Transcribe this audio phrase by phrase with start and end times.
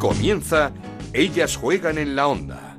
[0.00, 0.72] Comienza
[1.12, 2.69] Ellas juegan en la onda.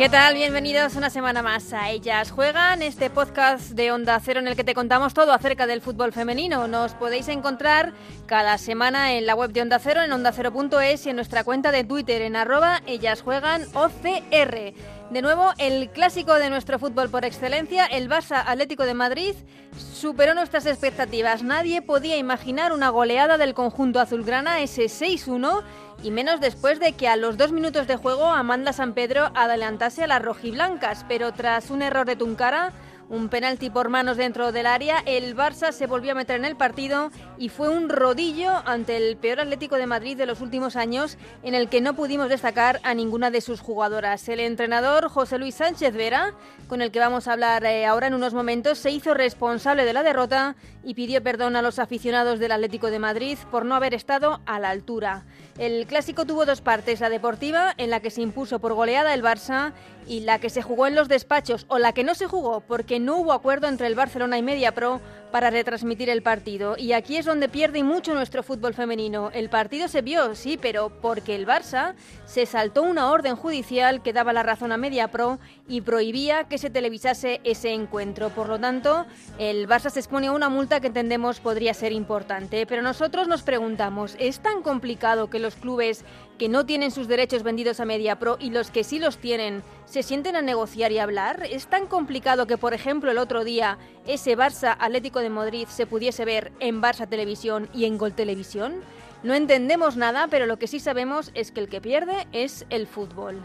[0.00, 0.32] ¿Qué tal?
[0.32, 4.64] Bienvenidos una semana más a Ellas Juegan, este podcast de Onda Cero en el que
[4.64, 6.66] te contamos todo acerca del fútbol femenino.
[6.68, 7.92] Nos podéis encontrar
[8.24, 11.84] cada semana en la web de Onda Cero, en ondacero.es y en nuestra cuenta de
[11.84, 14.72] Twitter en arroba Ellas Juegan OCR.
[15.10, 19.34] De nuevo, el clásico de nuestro fútbol por excelencia, el Barça Atlético de Madrid,
[19.76, 21.42] superó nuestras expectativas.
[21.42, 25.62] Nadie podía imaginar una goleada del conjunto azulgrana, ese 6-1
[26.02, 30.04] y menos después de que a los dos minutos de juego Amanda San Pedro adelantase
[30.04, 32.72] a las rojiblancas, pero tras un error de Tuncara,
[33.10, 36.56] un penalti por manos dentro del área, el Barça se volvió a meter en el
[36.56, 41.18] partido y fue un rodillo ante el peor Atlético de Madrid de los últimos años
[41.42, 44.28] en el que no pudimos destacar a ninguna de sus jugadoras.
[44.28, 46.34] El entrenador José Luis Sánchez Vera,
[46.68, 49.92] con el que vamos a hablar eh, ahora en unos momentos, se hizo responsable de
[49.92, 53.92] la derrota y pidió perdón a los aficionados del Atlético de Madrid por no haber
[53.92, 55.24] estado a la altura.
[55.60, 59.22] El clásico tuvo dos partes, la deportiva, en la que se impuso por goleada el
[59.22, 59.74] Barça,
[60.06, 62.98] y la que se jugó en los despachos, o la que no se jugó, porque
[62.98, 66.76] no hubo acuerdo entre el Barcelona y MediaPro para retransmitir el partido.
[66.76, 69.30] Y aquí es donde pierde mucho nuestro fútbol femenino.
[69.32, 71.94] El partido se vio, sí, pero porque el Barça
[72.26, 76.70] se saltó una orden judicial que daba la razón a MediaPro y prohibía que se
[76.70, 78.30] televisase ese encuentro.
[78.30, 79.06] Por lo tanto,
[79.38, 82.66] el Barça se expone a una multa que entendemos podría ser importante.
[82.66, 86.04] Pero nosotros nos preguntamos, ¿es tan complicado que los clubes
[86.40, 90.02] que no tienen sus derechos vendidos a MediaPro y los que sí los tienen se
[90.02, 91.46] sienten a negociar y hablar?
[91.50, 95.84] ¿Es tan complicado que, por ejemplo, el otro día ese Barça Atlético de Madrid se
[95.84, 98.76] pudiese ver en Barça Televisión y en Gol Televisión?
[99.22, 102.86] No entendemos nada, pero lo que sí sabemos es que el que pierde es el
[102.86, 103.42] fútbol.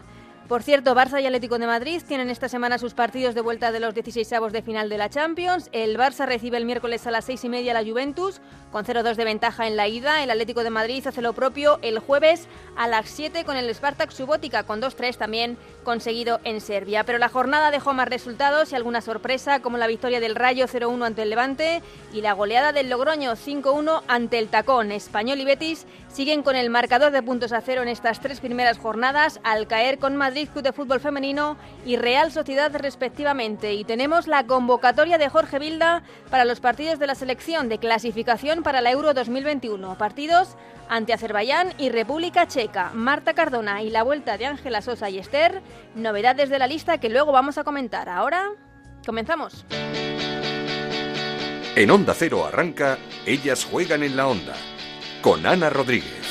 [0.48, 3.80] Por cierto, Barça y Atlético de Madrid tienen esta semana sus partidos de vuelta de
[3.80, 5.70] los 16 avos de final de la Champions.
[5.72, 9.16] El Barça recibe el miércoles a las 6 y media a la Juventus, con 0-2
[9.16, 10.22] de ventaja en la ida.
[10.22, 12.48] El Atlético de Madrid hace lo propio el jueves
[12.78, 17.04] a las 7 con el Spartak Subotica, con 2-3 también conseguido en Serbia.
[17.06, 21.08] Pero la jornada dejó más resultados y alguna sorpresa, como la victoria del Rayo 0-1
[21.08, 21.82] ante el Levante
[22.14, 24.92] y la goleada del Logroño 5-1 ante el Tacón.
[24.92, 28.78] Español y Betis siguen con el marcador de puntos a cero en estas tres primeras
[28.78, 33.74] jornadas, al caer con Madrid Club de Fútbol Femenino y Real Sociedad respectivamente.
[33.74, 38.62] Y tenemos la convocatoria de Jorge Vilda para los partidos de la selección de clasificación
[38.62, 39.98] para la Euro 2021.
[39.98, 40.58] Partidos
[40.90, 42.92] ante Azerbaiyán y República Checa.
[42.94, 45.62] Marta Cardona y la vuelta de Ángela Sosa y Esther.
[45.96, 48.10] Novedades de la lista que luego vamos a comentar.
[48.10, 48.50] Ahora
[49.06, 49.66] comenzamos.
[51.76, 54.56] En Onda Cero arranca Ellas juegan en la onda
[55.22, 56.25] con Ana Rodríguez.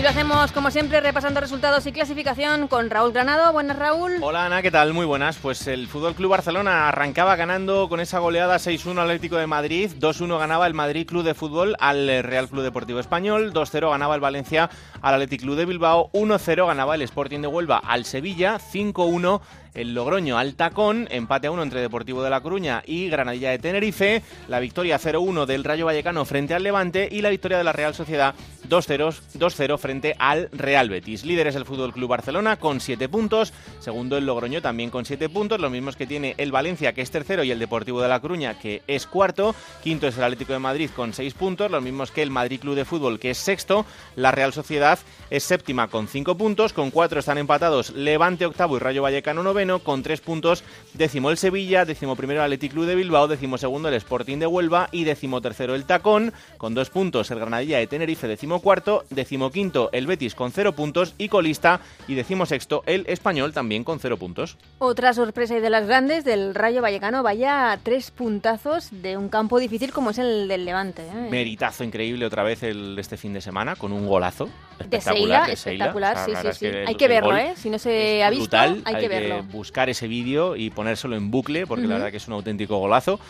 [0.00, 3.52] Y lo hacemos, como siempre, repasando resultados y clasificación con Raúl Granado.
[3.52, 4.16] Buenas, Raúl.
[4.22, 4.94] Hola, Ana, ¿qué tal?
[4.94, 5.36] Muy buenas.
[5.36, 10.38] Pues el Fútbol Club Barcelona arrancaba ganando con esa goleada 6-1 Atlético de Madrid, 2-1
[10.38, 14.70] ganaba el Madrid Club de Fútbol al Real Club Deportivo Español, 2-0 ganaba el Valencia
[15.02, 19.42] al Athletic Club de Bilbao, 1-0 ganaba el Sporting de Huelva al Sevilla, 5-1
[19.74, 23.58] el Logroño al Tacón, empate a uno entre Deportivo de La Coruña y Granadilla de
[23.58, 27.72] Tenerife, la victoria 0-1 del Rayo Vallecano frente al Levante y la victoria de la
[27.72, 28.34] Real Sociedad
[28.68, 31.24] 2-0 frente al Real Betis.
[31.24, 35.60] Líderes el Fútbol Club Barcelona con 7 puntos, segundo el Logroño también con 7 puntos,
[35.60, 38.58] los mismos que tiene el Valencia que es tercero y el Deportivo de La Coruña
[38.58, 42.22] que es cuarto, quinto es el Atlético de Madrid con 6 puntos, los mismos que
[42.22, 44.98] el Madrid Club de Fútbol que es sexto, la Real Sociedad
[45.30, 49.59] es séptima con 5 puntos, con 4 están empatados Levante octavo y Rayo Vallecano noveno
[49.82, 53.88] con tres puntos décimo el Sevilla, décimo primero el Athletic Club de Bilbao, décimo segundo
[53.88, 57.86] el Sporting de Huelva y décimo tercero el Tacón, con dos puntos el Granadilla de
[57.86, 62.82] Tenerife, décimo cuarto, décimo quinto el Betis con cero puntos y colista y décimo sexto
[62.86, 64.56] el Español también con cero puntos.
[64.78, 69.58] Otra sorpresa y de las grandes del Rayo Vallecano, vaya tres puntazos de un campo
[69.58, 71.02] difícil como es el del Levante.
[71.02, 71.28] ¿eh?
[71.30, 74.48] Meritazo increíble otra vez el este fin de semana con un golazo
[74.80, 76.66] espectacular de espectacular, sí, sí, sí.
[76.66, 77.54] hay que verlo, ¿eh?
[77.56, 81.66] Si no se ha visto, hay, que verlo buscar ese vídeo y ponérselo en bucle,
[81.66, 83.20] porque la verdad que es un auténtico golazo.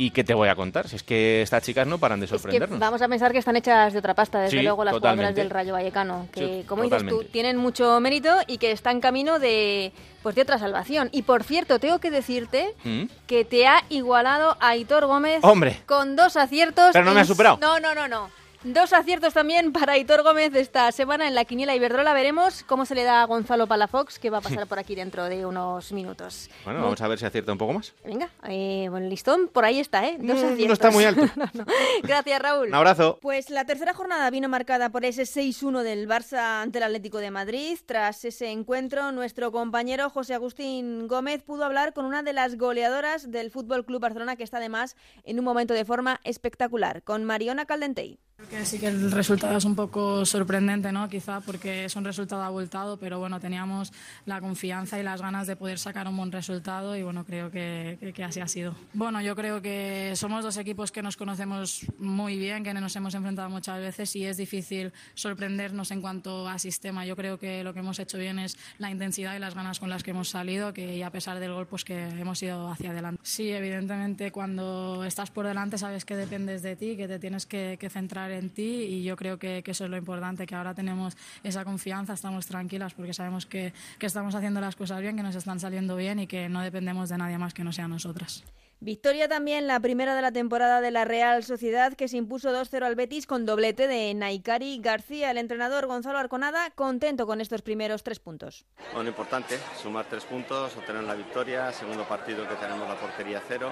[0.00, 0.88] ¿Y qué te voy a contar?
[0.88, 2.78] Si es que estas chicas no paran de sorprendernos.
[2.78, 5.74] vamos a pensar que están hechas de otra pasta, desde luego, las jugadoras del Rayo
[5.74, 6.26] Vallecano.
[6.32, 9.92] Que, como dices tú, tienen mucho mérito y que están camino de,
[10.22, 11.10] pues, de otra salvación.
[11.12, 13.04] Y por cierto, tengo que decirte ¿Mm?
[13.26, 15.82] que te ha igualado a Aitor Gómez ¡Hombre!
[15.84, 16.92] con dos aciertos.
[16.94, 17.58] Pero no me ha superado.
[17.60, 18.30] No, no, no, no.
[18.62, 22.12] Dos aciertos también para Hitor Gómez esta semana en la Quiniela Iberdrola.
[22.12, 25.24] Veremos cómo se le da a Gonzalo Palafox, que va a pasar por aquí dentro
[25.30, 26.50] de unos minutos.
[26.66, 27.94] Bueno, vamos a ver si acierta un poco más.
[28.04, 30.18] Venga, eh, bueno, listón por ahí está, ¿eh?
[30.20, 30.66] Dos Mm, aciertos.
[30.66, 31.22] no está muy alto.
[31.36, 31.64] No, no.
[32.02, 32.68] Gracias, Raúl.
[32.68, 33.18] Un abrazo.
[33.22, 37.30] Pues la tercera jornada vino marcada por ese 6-1 del Barça ante el Atlético de
[37.30, 37.78] Madrid.
[37.86, 43.30] Tras ese encuentro, nuestro compañero José Agustín Gómez pudo hablar con una de las goleadoras
[43.30, 47.64] del Fútbol Club Barcelona, que está además en un momento de forma espectacular, con Mariona
[47.64, 48.18] Caldentey.
[48.48, 51.08] Que sí que el resultado es un poco sorprendente, ¿no?
[51.08, 53.92] Quizá porque es un resultado abultado, pero bueno, teníamos
[54.26, 57.96] la confianza y las ganas de poder sacar un buen resultado y bueno, creo que,
[58.00, 58.74] que- que así ha sido.
[58.92, 63.14] Bueno, yo creo que somos dos equipos que nos conocemos muy bien, que nos hemos
[63.14, 67.06] enfrentado muchas veces y es difícil sorprendernos en cuanto a sistema.
[67.06, 69.90] Yo creo que lo que hemos hecho bien es la intensidad y las ganas con
[69.90, 72.90] las que hemos salido, que y a pesar del gol, pues que hemos ido hacia
[72.90, 73.20] adelante.
[73.24, 77.76] Sí, evidentemente cuando estás por delante sabes que dependes de ti, que te tienes que,
[77.78, 80.74] que centrar en ti y yo creo que, que eso es lo importante, que ahora
[80.74, 85.22] tenemos esa confianza, estamos tranquilas porque sabemos que, que estamos haciendo las cosas bien, que
[85.22, 88.44] nos están saliendo bien y que no dependemos de nadie más que no sean nosotras.
[88.82, 92.82] Victoria también la primera de la temporada de la Real Sociedad que se impuso 2-0
[92.82, 95.30] al Betis con doblete de Naikari García.
[95.30, 98.64] El entrenador Gonzalo Arconada contento con estos primeros tres puntos.
[98.94, 103.70] Bueno, importante, sumar tres puntos, obtener la victoria, segundo partido que tenemos la portería cero.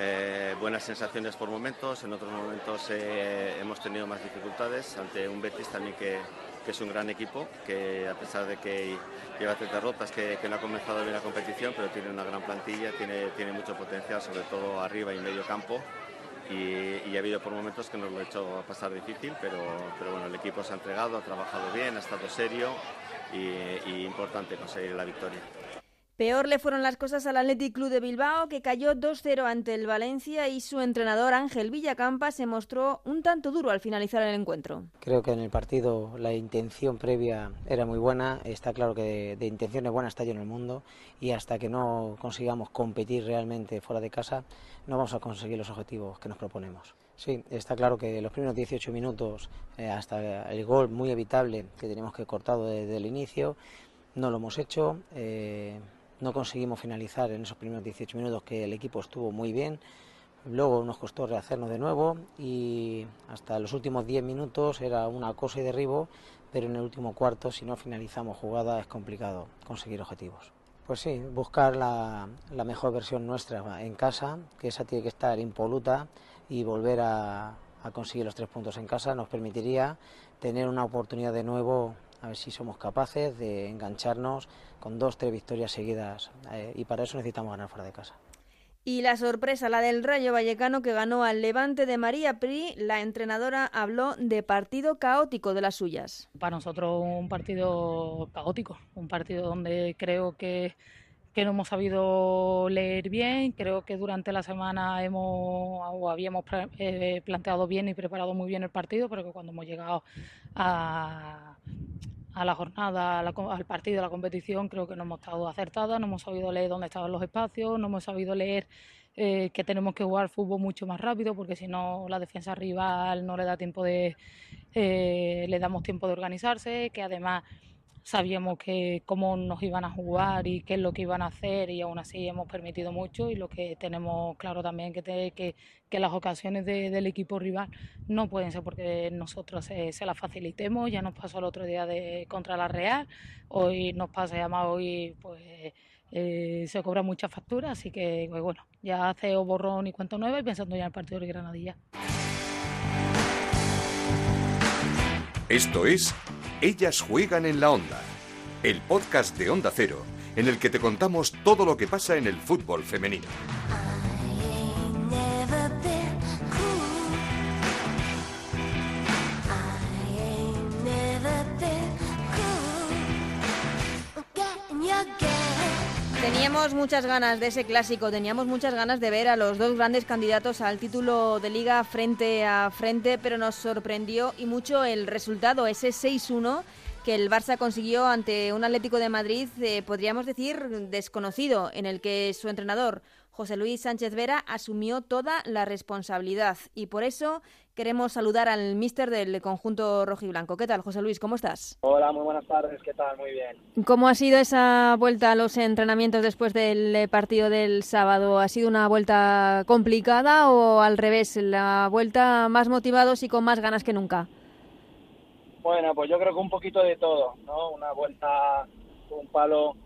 [0.00, 5.42] Eh, buenas sensaciones por momentos, en otros momentos eh, hemos tenido más dificultades ante un
[5.42, 6.20] Betis también que,
[6.64, 8.96] es un gran equipo, que a pesar de que
[9.40, 12.92] lleva tres derrotas, que, no ha comenzado bien la competición, pero tiene una gran plantilla,
[12.92, 15.80] tiene, tiene mucho potencial, sobre todo arriba y medio campo.
[16.50, 19.58] Y, y ha habido por momentos que nos lo ha hecho pasar difícil, pero,
[19.98, 22.68] pero bueno, el equipo se ha entregado, ha trabajado bien, ha estado serio
[23.32, 25.40] y, y importante conseguir la victoria.
[26.18, 29.86] Peor le fueron las cosas al Athletic Club de Bilbao, que cayó 2-0 ante el
[29.86, 34.82] Valencia y su entrenador Ángel Villacampa se mostró un tanto duro al finalizar el encuentro.
[34.98, 38.40] Creo que en el partido la intención previa era muy buena.
[38.42, 40.82] Está claro que de, intenciones buenas está lleno el mundo
[41.20, 44.42] y hasta que no consigamos competir realmente fuera de casa
[44.88, 46.96] no vamos a conseguir los objetivos que nos proponemos.
[47.14, 51.86] Sí, está claro que los primeros 18 minutos eh, hasta el gol muy evitable que
[51.86, 53.54] teníamos que cortado desde el inicio
[54.16, 54.98] no lo hemos hecho.
[55.14, 55.78] eh,
[56.20, 59.78] no conseguimos finalizar en esos primeros 18 minutos que el equipo estuvo muy bien.
[60.44, 65.60] Luego nos costó rehacernos de nuevo y hasta los últimos 10 minutos era una cosa
[65.60, 66.08] y derribo,
[66.52, 70.52] pero en el último cuarto, si no finalizamos jugada, es complicado conseguir objetivos.
[70.86, 72.28] Pues sí, buscar la,
[72.64, 76.06] mejor versión nuestra en casa, que esa tiene que estar impoluta
[76.48, 77.54] y volver a
[77.92, 79.96] conseguir los tres puntos en casa nos permitiría
[80.40, 84.48] tener una oportunidad de nuevo, a ver si somos capaces de engancharnos
[84.80, 88.14] con dos, tres victorias seguidas eh, y para eso necesitamos ganar fuera de casa.
[88.84, 93.02] Y la sorpresa, la del Rayo Vallecano que ganó al Levante de María Pri, la
[93.02, 96.30] entrenadora habló de partido caótico de las suyas.
[96.38, 100.74] Para nosotros un partido caótico, un partido donde creo que,
[101.38, 106.44] que no hemos sabido leer bien, creo que durante la semana hemos o habíamos
[106.80, 110.02] eh, planteado bien y preparado muy bien el partido, pero que cuando hemos llegado
[110.56, 111.54] a,
[112.34, 116.22] la jornada, al partido, a la competición, creo que no hemos estado acertadas, no hemos
[116.22, 118.66] sabido leer dónde estaban los espacios, no hemos sabido leer
[119.14, 123.24] eh, que tenemos que jugar fútbol mucho más rápido, porque si no la defensa rival
[123.24, 124.16] no le da tiempo de,
[124.74, 127.44] eh, le damos tiempo de organizarse, que además
[128.08, 131.68] sabíamos que cómo nos iban a jugar y qué es lo que iban a hacer
[131.68, 135.02] y aún así hemos permitido mucho y lo que tenemos claro también que,
[135.90, 137.68] que, las ocasiones de- del equipo rival
[138.06, 142.24] no pueden ser porque nosotros se las facilitemos, ya nos pasó el otro día de
[142.30, 143.06] contra la Real,
[143.48, 145.42] hoy nos pasa y además hoy pues
[146.10, 150.40] eh, se cobra mucha factura, así que pues, bueno, ya hace borrón y cuento nueva
[150.40, 151.76] y pensando ya en el partido de Granadilla.
[155.50, 156.14] Esto es
[156.60, 158.02] Ellas juegan en la onda,
[158.64, 160.02] el podcast de Onda Cero,
[160.34, 163.28] en el que te contamos todo lo que pasa en el fútbol femenino.
[176.48, 176.58] Game.
[176.58, 180.06] Teníamos muchas ganas de ese clásico, teníamos muchas ganas de ver a los dos grandes
[180.06, 185.66] candidatos al título de liga frente a frente, pero nos sorprendió y mucho el resultado,
[185.66, 186.62] ese 6-1
[187.04, 190.58] que el Barça consiguió ante un Atlético de Madrid, eh, podríamos decir,
[190.90, 193.02] desconocido, en el que su entrenador,
[193.38, 196.56] José Luis Sánchez Vera, asumió toda la responsabilidad.
[196.74, 197.40] Y por eso
[197.76, 200.56] queremos saludar al míster del conjunto rojiblanco.
[200.56, 201.20] ¿Qué tal, José Luis?
[201.20, 201.78] ¿Cómo estás?
[201.82, 203.16] Hola, muy buenas tardes, ¿qué tal?
[203.16, 203.56] Muy bien.
[203.86, 208.40] ¿Cómo ha sido esa vuelta a los entrenamientos después del eh, partido del sábado?
[208.40, 213.60] ¿Ha sido una vuelta complicada o al revés, la vuelta más motivados y con más
[213.60, 214.26] ganas que nunca?
[215.62, 217.70] Bueno, pues yo creo que un poquito de todo, ¿no?
[217.70, 218.66] Una vuelta,
[219.10, 219.76] un palo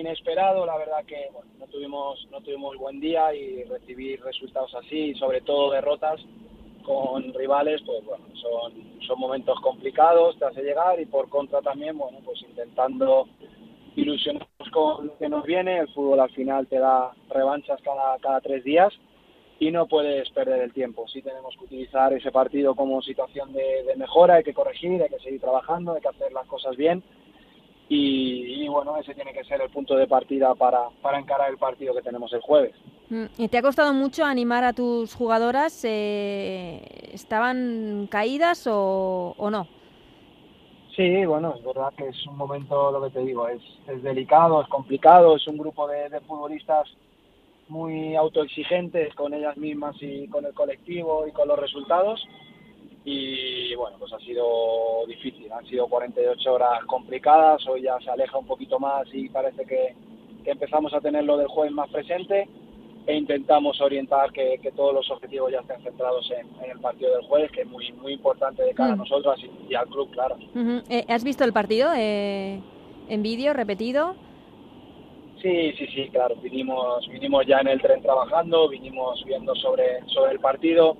[0.00, 5.10] inesperado, la verdad que bueno, no tuvimos no tuvimos buen día y recibir resultados así,
[5.10, 6.20] y sobre todo derrotas
[6.82, 8.72] con rivales, pues bueno, son,
[9.06, 13.28] son momentos complicados, te hace llegar y por contra también, bueno, pues intentando
[13.94, 18.40] ilusionarnos con lo que nos viene, el fútbol al final te da revanchas cada, cada
[18.40, 18.92] tres días
[19.60, 21.06] y no puedes perder el tiempo.
[21.06, 25.08] Sí tenemos que utilizar ese partido como situación de, de mejora, hay que corregir, hay
[25.08, 27.02] que seguir trabajando, hay que hacer las cosas bien
[27.94, 31.58] y, y, bueno, ese tiene que ser el punto de partida para, para encarar el
[31.58, 32.74] partido que tenemos el jueves.
[33.10, 35.84] Mm, ¿Y te ha costado mucho animar a tus jugadoras?
[35.84, 39.66] Eh, ¿Estaban caídas o, o, no?
[40.96, 44.62] Sí, bueno, es verdad que es un momento, lo que te digo, es, es delicado,
[44.62, 46.88] es complicado, es un grupo de, de futbolistas
[47.68, 52.26] muy autoexigentes con ellas mismas y con el colectivo y con los resultados
[53.04, 58.38] y bueno, pues ha sido difícil, han sido 48 horas complicadas, hoy ya se aleja
[58.38, 59.94] un poquito más y parece que,
[60.44, 62.48] que empezamos a tener lo del jueves más presente
[63.06, 67.16] e intentamos orientar que, que todos los objetivos ya estén centrados en, en, el partido
[67.16, 68.92] del jueves, que es muy muy importante de cara mm.
[68.92, 70.36] a nosotras y, y, al club, claro.
[70.54, 70.82] Uh -huh.
[70.88, 72.60] eh, ¿Has visto el partido eh,
[73.08, 74.14] en vídeo, repetido?
[75.42, 80.32] Sí, sí, sí, claro, vinimos, vinimos ya en el tren trabajando, vinimos viendo sobre, sobre
[80.32, 80.96] el partido,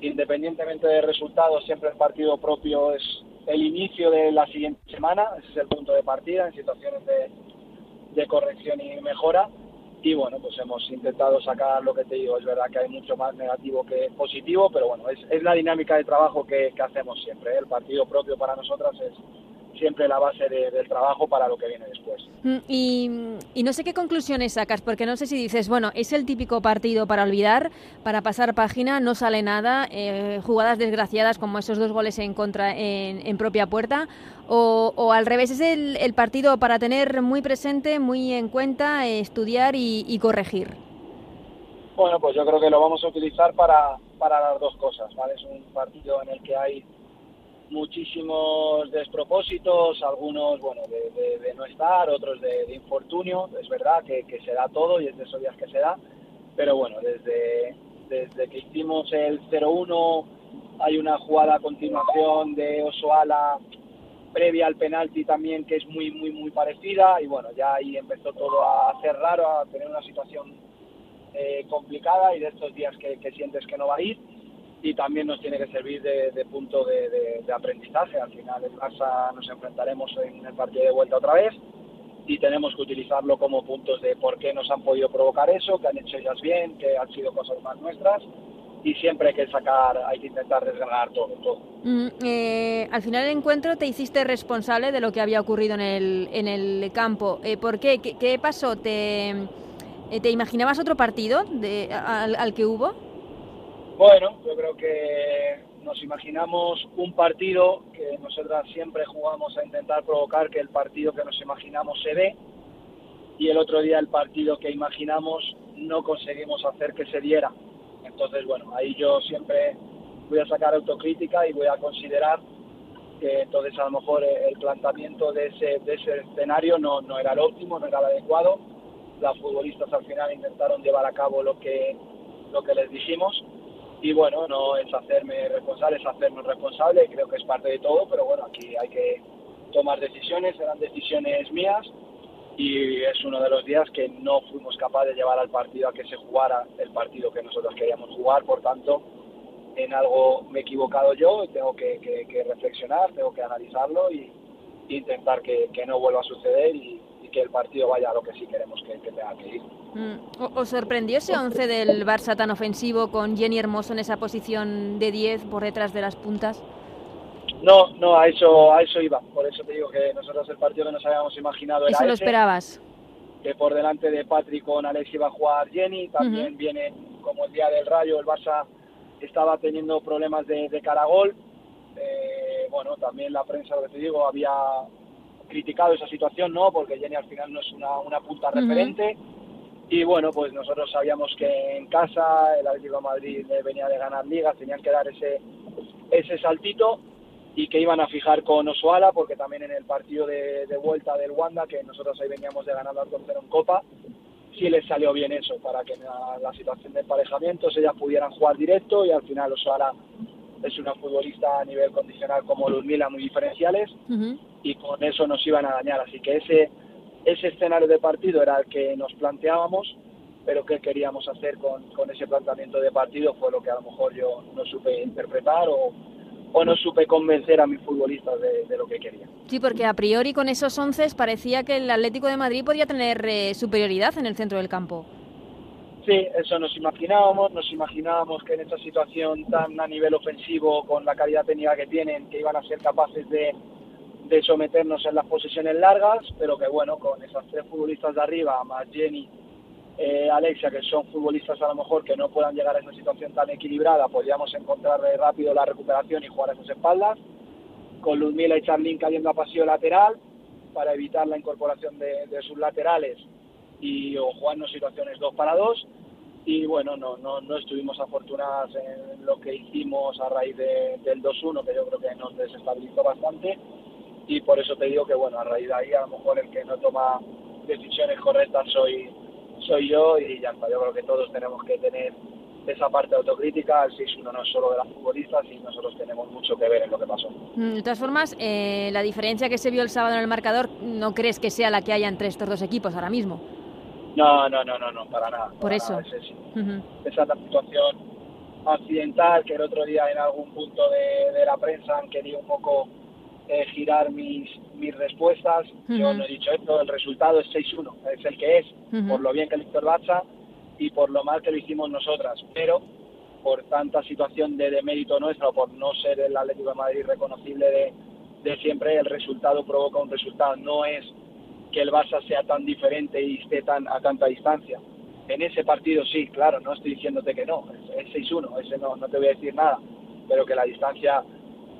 [0.00, 3.02] independientemente de resultados, siempre el partido propio es
[3.46, 8.26] el inicio de la siguiente semana, ese es el punto de partida en situaciones de,
[8.26, 9.48] corrección y mejora.
[10.02, 13.16] Y bueno, pues hemos intentado sacar lo que te digo, es verdad que hay mucho
[13.16, 17.56] más negativo que positivo, pero bueno, es, la dinámica de trabajo que, hacemos siempre.
[17.56, 19.12] El partido propio para nosotras es,
[19.80, 22.22] siempre la base de, del trabajo para lo que viene después.
[22.68, 23.10] Y,
[23.54, 26.62] y, no sé qué conclusiones sacas, porque no sé si dices, bueno, es el típico
[26.62, 27.70] partido para olvidar,
[28.04, 32.76] para pasar página, no sale nada, eh, jugadas desgraciadas como esos dos goles en contra
[32.76, 34.08] en, en propia puerta,
[34.48, 39.06] o, o, al revés, es el, el, partido para tener muy presente, muy en cuenta,
[39.06, 40.76] eh, estudiar y, y corregir.
[41.96, 45.34] Bueno, pues yo creo que lo vamos a utilizar para, para las dos cosas, ¿vale?
[45.34, 46.84] Es un partido en el que hay
[47.70, 54.02] muchísimos despropósitos, algunos bueno de, de, de no estar, otros de, de, infortunio, es verdad
[54.04, 55.96] que, que, se da todo y es de esos días que se da,
[56.56, 57.76] pero bueno, desde,
[58.08, 60.24] desde que hicimos el 0-1
[60.80, 63.58] hay una jugada a continuación de Osoala
[64.32, 68.32] previa al penalti también que es muy muy muy parecida y bueno, ya ahí empezó
[68.32, 70.54] todo a ser raro, a tener una situación
[71.34, 74.18] eh, complicada y de estos días que, que sientes que no va a ir
[74.82, 78.18] y también nos tiene que servir de, de punto de, de, de, aprendizaje.
[78.18, 81.54] Al final en Barça nos enfrentaremos en el partido de vuelta otra vez
[82.26, 85.88] y tenemos que utilizarlo como puntos de por qué nos han podido provocar eso, que
[85.88, 88.22] han hecho ellas bien, que han sido cosas más nuestras
[88.82, 91.28] y siempre hay que sacar, hay que intentar desgranar todo.
[91.42, 91.58] todo.
[91.84, 95.80] Mm, eh, al final del encuentro te hiciste responsable de lo que había ocurrido en
[95.80, 97.40] el, en el campo.
[97.44, 97.98] Eh, ¿Por qué?
[97.98, 98.16] qué?
[98.16, 98.76] ¿Qué, pasó?
[98.76, 103.09] ¿Te, eh, ¿Te imaginabas otro partido de, al, al que hubo?
[104.00, 110.48] Bueno, yo creo que nos imaginamos un partido que nosotras siempre jugamos a intentar provocar
[110.48, 112.34] que el partido que nos imaginamos se dé
[113.38, 117.52] y el otro día el partido que imaginamos no conseguimos hacer que se diera.
[118.02, 119.76] Entonces, bueno, ahí yo siempre
[120.30, 122.40] voy a sacar autocrítica y voy a considerar
[123.20, 127.34] que entonces a lo mejor el planteamiento de ese, de ese escenario no, no era
[127.34, 128.60] el óptimo, no era el adecuado.
[129.20, 131.94] Las futbolistas al final intentaron llevar a cabo lo que,
[132.50, 133.44] lo que les dijimos
[134.02, 138.06] y bueno, no es hacerme responsable, es hacernos responsable, creo que es parte de todo,
[138.08, 139.22] pero bueno, aquí hay que
[139.72, 141.86] tomar decisiones, eran decisiones mías
[142.56, 145.92] y es uno de los días que no fuimos capaces de llevar al partido a
[145.92, 149.02] que se jugara el partido que nosotros queríamos jugar, por tanto,
[149.76, 154.32] en algo me he equivocado yo tengo que, reflexionar, tengo que analizarlo y,
[154.88, 158.32] intentar que, que no vuelva a suceder y, que el partido vaya a lo que
[158.32, 159.62] sí queremos que, que tenga que ir.
[159.94, 160.56] Mm.
[160.56, 165.10] ¿Os sorprendió ese 11 del Barça tan ofensivo con Jenny Hermoso en esa posición de
[165.10, 166.62] 10 por detrás de las puntas?
[167.62, 169.20] No, no, a eso, a eso iba.
[169.34, 172.12] Por eso te digo que nosotros el partido que nos habíamos imaginado era ¿Eso lo
[172.12, 172.80] ese, esperabas?
[173.42, 176.08] Que por delante de Patrick con Alex iba a jugar Jenny.
[176.08, 176.56] También uh -huh.
[176.56, 178.64] viene como el día del Rayo, el Barça
[179.20, 181.34] estaba teniendo problemas de, de caragol.
[181.96, 184.50] Eh, bueno, también la prensa, lo que te digo, había
[185.50, 186.72] criticado esa situación, ¿no?
[186.72, 189.16] Porque Jenny al final no es una, una punta referente.
[189.90, 194.24] Y bueno, pues nosotros sabíamos que en casa el Atlético de Madrid venía de ganar
[194.26, 195.40] ligas, tenían que dar ese,
[196.10, 197.00] ese saltito
[197.56, 201.16] y que iban a fijar con Osoala, porque también en el partido de, de vuelta
[201.18, 203.82] del Wanda, que nosotros ahí veníamos de ganar al en Copa,
[204.56, 208.56] sí les salió bien eso, para que la, la situación de emparejamientos ellas pudieran jugar
[208.56, 209.92] directo y al final Osoala
[210.62, 214.38] es una futbolista a nivel condicional como Ludmila, muy diferenciales, Ujú.
[214.62, 216.00] y con eso nos iban a dañar.
[216.00, 216.70] Así que ese,
[217.24, 219.96] ese escenario de partido era el que nos planteábamos,
[220.44, 223.82] pero qué queríamos hacer con, con ese planteamiento de partido fue lo que a lo
[223.82, 225.92] mejor yo no supe interpretar o,
[226.52, 229.30] o no supe convencer a mis futbolistas de, de lo que querían.
[229.46, 233.24] Sí, porque a priori con esos once parecía que el Atlético de Madrid podía tener
[233.26, 235.04] eh, superioridad en el centro del campo.
[236.06, 241.04] Sí, eso nos imaginábamos, nos imaginábamos que en esta situación tan a nivel ofensivo, con
[241.04, 243.54] la calidad técnica que tienen, que iban a ser capaces de,
[244.24, 248.64] de someternos en las posesiones largas, pero que bueno, con esas tres futbolistas de arriba,
[248.64, 249.28] más Jenny,
[249.98, 253.32] eh, Alexia, que son futbolistas a lo mejor que no puedan llegar a esa situación
[253.34, 257.18] tan equilibrada, podíamos encontrar rápido la recuperación y jugar a sus espaldas,
[258.00, 260.14] con Ludmila y Charlín cayendo a pasillo lateral
[260.72, 263.18] para evitar la incorporación de sus laterales
[263.80, 265.86] y o jugarnos situaciones dos para dos
[266.46, 271.22] y bueno, no, no, no estuvimos afortunadas en lo que hicimos a raíz de- del
[271.22, 273.58] 2-1, que yo creo que nos desestabilizó bastante
[274.26, 276.50] y por eso te digo que bueno, a raíz de ahí a lo mejor el
[276.50, 277.20] que no toma
[277.66, 279.10] decisiones correctas soy,
[279.66, 282.12] soy yo y ya está, yo creo que todos tenemos que tener
[282.66, 286.30] esa parte de autocrítica, el 6-1 no es solo de las futbolistas y nosotros tenemos
[286.30, 287.28] mucho que ver en lo que pasó.
[287.56, 290.68] Mm, De todas formas, eh, la diferencia que se vio el sábado en el marcador,
[290.82, 293.40] ¿no crees que sea la que haya entre estos dos equipos ahora mismo?
[294.16, 295.48] No, no, no, no, no, para nada.
[295.50, 295.92] Por para eso.
[295.92, 296.34] nada, ese sí.
[296.56, 296.82] Ujú.
[297.04, 297.96] esa es la situación
[298.66, 302.46] accidental que el otro día en algún punto de, de la prensa han querido un
[302.46, 302.88] poco
[303.48, 305.66] eh, girar mis, mis respuestas.
[305.88, 306.18] Yo Ujú.
[306.18, 309.08] no he dicho esto, el resultado es 6-1, es el que es, Ujú.
[309.08, 310.22] por lo bien que lo hizo el Barça
[310.78, 312.80] y por lo mal que lo hicimos nosotras, pero
[313.42, 317.66] por tanta situación de demérito nuestra o por no ser el Atlético de Madrid reconocible
[317.70, 317.92] de,
[318.42, 320.56] de siempre, el resultado provoca un resultado.
[320.56, 321.04] No es
[321.72, 324.78] que el Barça sea tan diferente y esté tan a tanta distancia.
[325.28, 327.64] En ese partido sí, claro, no estoy diciéndote que no,
[327.96, 329.78] es, es 6-1, ese no, no te voy a decir nada,
[330.28, 331.22] pero que la distancia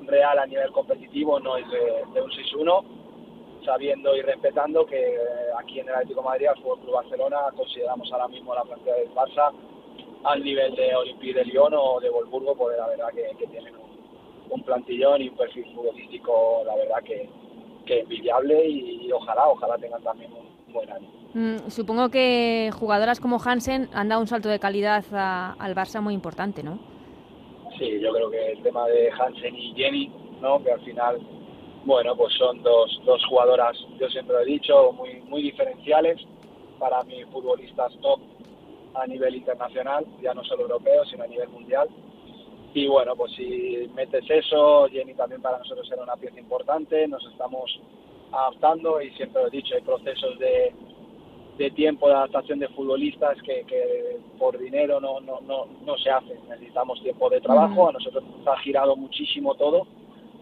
[0.05, 5.19] real a nivel competitivo no es de, un 6-1, sabiendo y respetando que eh,
[5.59, 9.13] aquí en el Atlético Madrid, al Fútbol Club Barcelona, consideramos ahora mismo la plantilla del
[9.13, 9.51] Barça
[10.23, 13.73] al nivel de Olympique de Lyon o de Wolfsburgo, porque la verdad que, tienen
[14.49, 17.29] un plantillón y un perfil futbolístico, la verdad que,
[17.85, 21.07] que envidiable y, y ojalá, ojalá tengan también un, buen año.
[21.33, 26.01] Mm, supongo que jugadoras como Hansen han dado un salto de calidad a- al Barça
[26.01, 26.79] muy importante, ¿no?
[27.77, 30.61] Sí, yo creo que el tema de Hansen y Jenny, ¿no?
[30.63, 31.19] que al final,
[31.85, 36.21] bueno, pues son dos, dos jugadoras, yo siempre lo he dicho, muy, muy diferenciales
[36.79, 38.19] para mí, futbolistas top
[38.93, 41.87] a nivel internacional, ya no solo europeo, sino a nivel mundial.
[42.73, 47.25] Y bueno, pues si metes eso, Jenny también para nosotros era una pieza importante, nos
[47.25, 47.79] estamos
[48.31, 50.73] adaptando y siempre lo he dicho, hay procesos de,
[51.57, 56.09] de tiempo de adaptación de futbolistas que, que por dinero no, no, no, no se
[56.09, 56.37] hacen.
[56.47, 59.85] Necesitamos tiempo de trabajo, a nosotros nos ha girado muchísimo todo,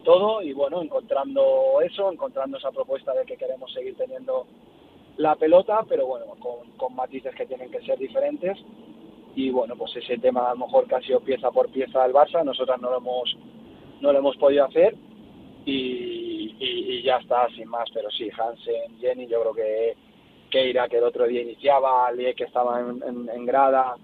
[0.04, 4.46] todo y bueno, encontrando eso, encontrando esa propuesta de que queremos seguir teniendo
[5.18, 8.58] la pelota, pero bueno, con, con matices que tienen que ser diferentes.
[9.36, 12.14] Y bueno, pues ese tema a lo mejor que ha sido pieza por pieza del
[12.14, 13.38] Barça, nosotras no lo hemos,
[14.02, 14.96] no lo hemos podido hacer
[15.66, 17.90] y, y- y ya está, sin más.
[17.94, 19.96] Pero sí, Hansen, Jenny, yo creo que
[20.50, 23.96] Keira, que el otro día iniciaba, Lie, que estaba en, en- en grada,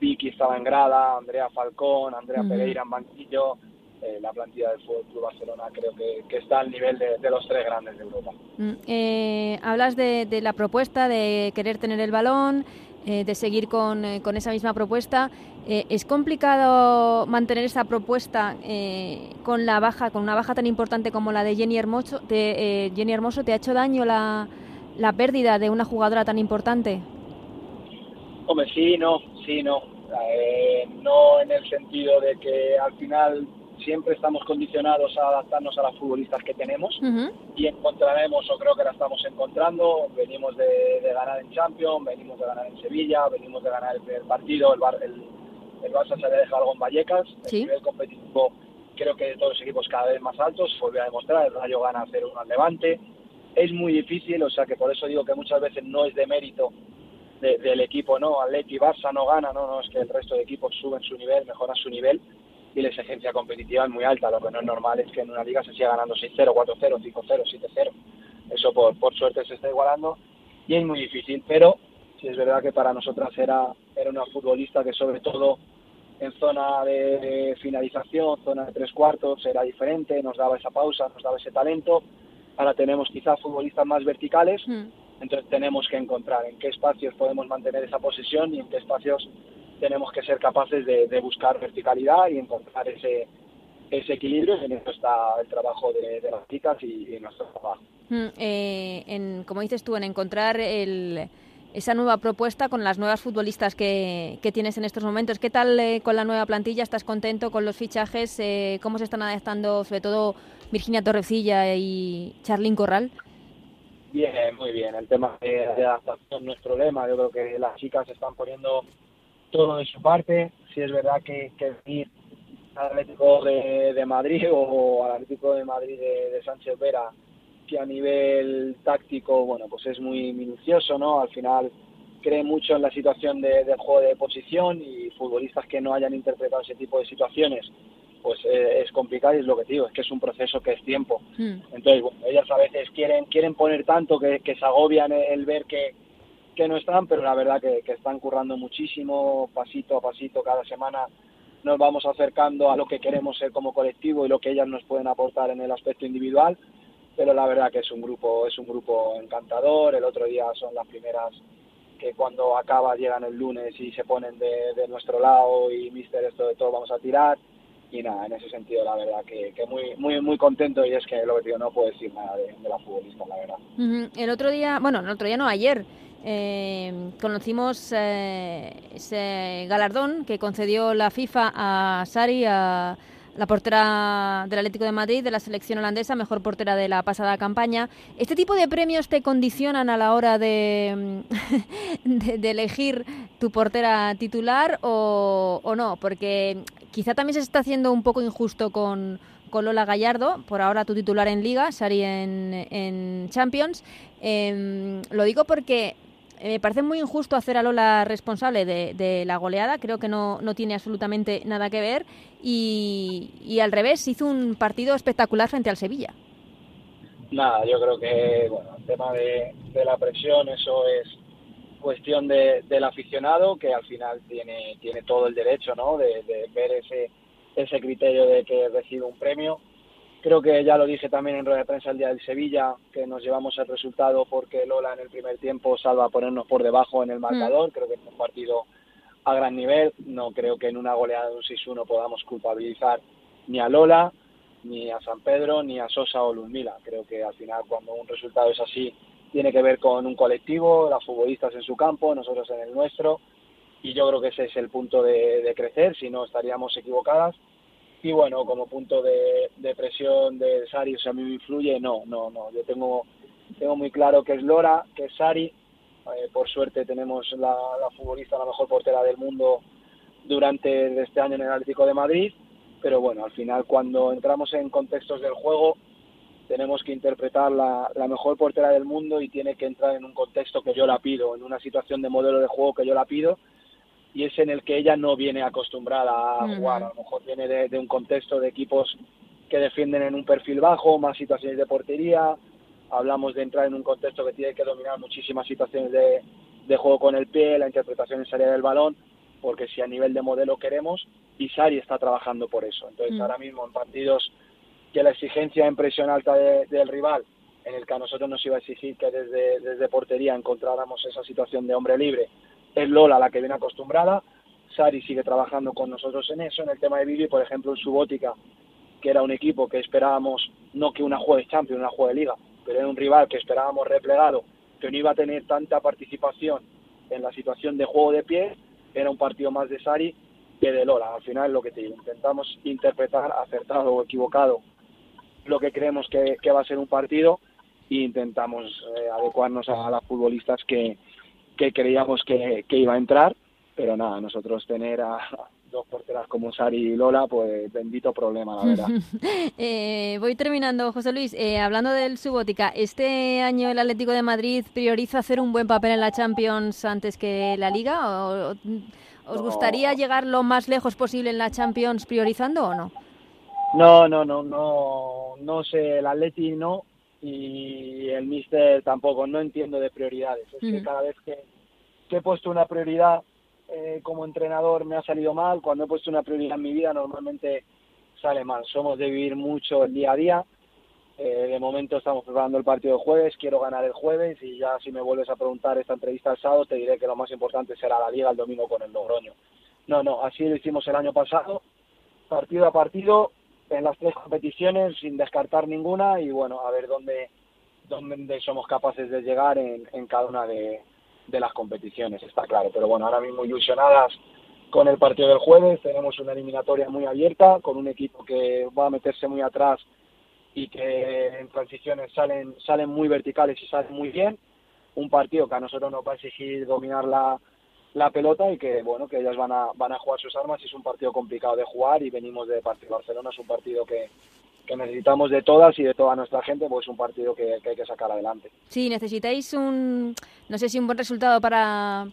[0.00, 2.44] Vicky estaba en grada, Andrea Falcón, Andrea.
[2.48, 3.56] Pereira en banquillo.
[4.00, 7.30] eh, la plantilla del Fútbol Club Barcelona creo que, que está al nivel de, de
[7.30, 8.30] los tres grandes de Europa.
[8.58, 12.64] Mm, eh, hablas de, de la propuesta de querer tener el balón,
[13.08, 15.30] eh, de seguir con, eh, con esa misma propuesta.
[15.66, 18.54] Eh, ¿Es complicado mantener esa propuesta
[19.44, 22.20] con la baja, con una baja tan importante como la de Jenny Hermoso?
[22.28, 24.46] Eh, Jenny Hermoso, ¿te ha hecho daño la,
[24.98, 27.00] la pérdida de una jugadora tan importante?
[28.46, 29.80] Hombre, sí, no, sí, no.
[31.02, 33.48] No en el sentido de que al final
[33.84, 36.98] siempre estamos condicionados a adaptarnos a las futbolistas que tenemos
[37.56, 42.38] y encontraremos, o creo que la estamos encontrando, venimos de, de ganar en Champions, venimos
[42.38, 45.14] de ganar en Sevilla, venimos de ganar el primer partido, el, Bar- el,
[45.84, 48.52] el Barça se había dejado algo en Vallecas, el nivel competitivo
[48.96, 51.80] creo que de todos los equipos cada vez más altos, volvió a demostrar, el Rayo
[51.80, 52.98] gana 0-1 al Levante,
[53.54, 56.26] es muy difícil, o sea que por eso digo que muchas veces no es de
[56.26, 56.70] mérito
[57.40, 60.42] de- del equipo, no, Atleti, Barça no gana, no, no, es que el resto de
[60.42, 62.20] equipos suben su nivel, mejoran su nivel
[62.74, 64.30] y la exigencia competitiva es muy alta.
[64.30, 66.78] Lo que no es normal es que en una liga se siga ganando 6-0, 4-0,
[66.78, 67.90] 5-0, 7-0.
[68.50, 70.16] Eso por, por suerte se está igualando
[70.66, 71.78] y es muy difícil, pero
[72.20, 75.58] sí es verdad que para nosotras era, era una futbolista que sobre todo
[76.20, 81.22] en zona de finalización, zona de tres cuartos, era diferente, nos daba esa pausa, nos
[81.22, 82.02] daba ese talento.
[82.56, 84.60] Ahora tenemos quizás futbolistas más verticales,
[85.20, 89.28] entonces tenemos que encontrar en qué espacios podemos mantener esa posesión y en qué espacios
[89.80, 93.26] tenemos que ser capaces de, de buscar verticalidad y encontrar ese,
[93.90, 94.56] ese equilibrio.
[94.60, 97.82] Y en eso está el trabajo de, de las chicas y, y nuestro trabajo.
[98.08, 101.28] Mm, eh, en, como dices tú, en encontrar el,
[101.74, 105.38] esa nueva propuesta con las nuevas futbolistas que, que tienes en estos momentos.
[105.38, 106.82] ¿Qué tal eh, con la nueva plantilla?
[106.82, 108.40] ¿Estás contento con los fichajes?
[108.40, 110.34] Eh, ¿Cómo se están adaptando, sobre todo
[110.72, 113.10] Virginia Torrecilla y Charlín Corral?
[114.10, 114.94] Bien, muy bien.
[114.94, 117.06] El tema de, de adaptación no es problema.
[117.06, 118.84] Yo creo que las chicas están poniendo
[119.50, 120.52] todo de su parte.
[120.74, 122.08] Si es verdad que, que ir
[122.76, 127.10] al Atlético de, de Madrid o al Atlético de Madrid de, de Sánchez Vera,
[127.66, 131.20] que a nivel táctico, bueno, pues es muy minucioso, ¿no?
[131.20, 131.70] Al final
[132.22, 136.14] cree mucho en la situación de, del juego de posición y futbolistas que no hayan
[136.14, 137.70] interpretado ese tipo de situaciones,
[138.22, 140.60] pues eh, es complicado y es lo que te digo, es que es un proceso
[140.60, 141.20] que es tiempo.
[141.38, 145.44] Entonces, bueno, ellas a veces quieren quieren poner tanto que, que se agobian el, el
[145.44, 145.94] ver que,
[146.58, 150.64] que no están, pero la verdad que, que están currando muchísimo, pasito a pasito, cada
[150.64, 151.06] semana
[151.62, 154.82] nos vamos acercando a lo que queremos ser como colectivo y lo que ellas nos
[154.82, 156.58] pueden aportar en el aspecto individual,
[157.16, 160.74] pero la verdad que es un grupo, es un grupo encantador, el otro día son
[160.74, 161.30] las primeras
[162.00, 166.24] que cuando acaba llegan el lunes y se ponen de, de nuestro lado y mister
[166.24, 167.38] esto de todo vamos a tirar
[167.92, 171.06] y nada, en ese sentido la verdad que, que muy muy muy contento y es
[171.06, 173.58] que lo que digo, no puedo decir nada de, de la futbolista, la verdad.
[173.78, 174.20] Ujú.
[174.20, 175.84] El otro día, bueno, el otro día no, ayer,
[176.24, 182.98] eh, conocimos eh, ese galardón que concedió la FIFA a Sari, a
[183.36, 187.38] la portera del Atlético de Madrid, de la selección holandesa, mejor portera de la pasada
[187.38, 187.88] campaña.
[188.16, 191.22] ¿Este tipo de premios te condicionan a la hora de,
[192.04, 193.06] de, de elegir
[193.38, 195.96] tu portera titular o, o no?
[195.96, 200.84] Porque quizá también se está haciendo un poco injusto con, con Lola Gallardo, por ahora
[200.84, 203.84] tu titular en Liga, Sari en, Champions.
[204.20, 205.94] Eh, lo digo porque
[206.42, 210.54] me parece muy injusto hacer a Lola responsable de, la goleada, creo que no, no,
[210.54, 212.06] tiene absolutamente nada que ver
[212.42, 216.12] y, al revés, hizo un partido espectacular frente al Sevilla.
[217.30, 221.08] Nada, yo creo que bueno, el tema de, de la presión, eso es
[221.80, 225.98] cuestión de, del aficionado que al final tiene, tiene todo el derecho ¿no?
[225.98, 227.10] de, de ver ese,
[227.54, 229.60] ese criterio de que recibe un premio
[230.28, 233.06] Creo que ya lo dije también en rueda de prensa el día del Sevilla, que
[233.06, 237.02] nos llevamos el resultado porque Lola en el primer tiempo salva a ponernos por debajo
[237.02, 237.70] en el marcador.
[237.70, 237.72] Mm.
[237.72, 238.64] Creo que es un partido
[239.24, 239.94] a gran nivel.
[240.04, 243.00] No creo que en una goleada de un 6-1 podamos culpabilizar
[243.46, 244.12] ni a Lola,
[244.64, 246.76] ni a San Pedro, ni a Sosa o Ludmila.
[246.82, 248.92] Creo que al final cuando un resultado es así
[249.32, 253.18] tiene que ver con un colectivo, las futbolistas en su campo, nosotros en el nuestro.
[253.82, 257.34] Y yo creo que ese es el punto de, de crecer, si no estaríamos equivocadas
[258.02, 262.02] y bueno, como punto de, presión de Sari, o sea, a mí me influye, no,
[262.06, 263.04] no, no, yo tengo,
[263.58, 267.90] tengo muy claro que es Lora, que es Sari, eh, por suerte tenemos la, la,
[267.96, 269.60] futbolista, la mejor portera del mundo
[270.24, 272.32] durante este año en el Atlético de Madrid,
[272.80, 275.76] pero bueno, al final cuando entramos en contextos del juego
[276.46, 280.14] tenemos que interpretar la, la mejor portera del mundo y tiene que entrar en un
[280.14, 283.04] contexto que yo la pido, en una situación de modelo de juego que yo la
[283.04, 283.38] pido
[284.14, 286.56] y es en el que ella no viene acostumbrada a uh -huh.
[286.56, 286.82] jugar.
[286.82, 288.96] A lo mejor viene de, de, un contexto de equipos
[289.48, 292.36] que defienden en un perfil bajo, más situaciones de portería.
[292.90, 296.22] Hablamos de entrar en un contexto que tiene que dominar muchísimas situaciones de,
[296.66, 298.96] de juego con el pie, la interpretación en salida del balón,
[299.40, 301.06] porque si a nivel de modelo queremos,
[301.38, 302.88] y Sari está trabajando por eso.
[302.88, 303.22] Entonces, uh -huh.
[303.22, 304.32] ahora mismo en partidos
[304.92, 307.24] que la exigencia en presión alta de, del rival,
[307.64, 311.22] en el que a nosotros nos iba a exigir que desde, desde portería encontráramos esa
[311.22, 312.28] situación de hombre libre,
[312.74, 314.22] es Lola la que viene acostumbrada,
[314.74, 317.78] Sari sigue trabajando con nosotros en eso, en el tema de Vivi, por ejemplo, en
[317.78, 318.34] Subótica,
[319.00, 322.78] que era un equipo que esperábamos, no que una juegue Champions, una juegue Liga, pero
[322.78, 324.44] era un rival que esperábamos replegado,
[324.80, 326.62] que no iba a tener tanta participación
[327.10, 328.56] en la situación de juego de pie,
[328.94, 330.14] era un partido más de Sari
[330.60, 331.14] que de Lola.
[331.14, 334.60] Al final, lo que te digo, intentamos interpretar, acertado o equivocado,
[335.46, 337.40] lo que creemos que, que va a ser un partido
[337.90, 340.98] e intentamos eh, adecuarnos a las futbolistas que,
[341.58, 343.36] que creíamos que, que, iba a entrar,
[343.76, 345.18] pero nada, nosotros tener a
[345.70, 348.86] dos porteras como Sari y Lola, pues bendito problema, la verdad.
[349.58, 351.34] eh, voy terminando, José Luis.
[351.34, 355.90] Eh, hablando del Subótica, ¿este año el Atlético de Madrid prioriza hacer un buen papel
[355.90, 357.98] en la Champions antes que la Liga?
[358.26, 358.50] ¿O,
[359.26, 359.42] ¿Os No.
[359.42, 362.90] gustaría llegar lo más lejos posible en la Champions priorizando o no?
[363.74, 366.84] No, no, no, no, no sé, el Atleti no
[367.20, 370.46] y el Mister tampoco, no entiendo de prioridades.
[370.52, 370.84] Es que Ujú.
[370.84, 371.38] cada vez que,
[372.08, 373.22] que he puesto una prioridad
[373.68, 376.92] eh, como entrenador me ha salido mal, cuando he puesto una prioridad en mi vida
[376.92, 377.64] normalmente
[378.20, 378.64] sale mal.
[378.66, 380.44] Somos de vivir mucho el día a día.
[381.18, 384.78] Eh, de momento estamos preparando el partido de jueves, quiero ganar el jueves y ya
[384.78, 387.74] si me vuelves a preguntar esta entrevista el sábado te diré que lo más importante
[387.74, 389.32] será la liga el domingo con el Logroño.
[389.88, 391.62] No, no, así lo hicimos el año pasado,
[392.28, 393.32] partido a partido,
[393.70, 397.30] en las tres competiciones sin descartar ninguna y bueno, a ver dónde,
[397.88, 400.80] dónde somos capaces de llegar en, en cada una de,
[401.26, 402.70] de las competiciones, está claro.
[402.72, 404.12] Pero bueno, ahora mismo ilusionadas
[404.70, 408.86] con el partido del jueves, tenemos una eliminatoria muy abierta, con un equipo que va
[408.86, 409.80] a meterse muy atrás
[410.54, 414.38] y que en transiciones salen, salen muy verticales y salen muy bien.
[414.94, 417.38] Un partido que a nosotros nos va a exigir dominar la,
[417.94, 420.72] la pelota y que bueno que ellas van a van a jugar sus armas es
[420.74, 424.10] un partido complicado de jugar y venimos de partido Barcelona es un partido que,
[424.66, 427.70] que necesitamos de todas y de toda nuestra gente pues es un partido que, que
[427.70, 428.50] hay que sacar adelante.
[428.68, 430.14] Sí, necesitáis un,
[430.48, 432.06] no sé si un buen resultado para,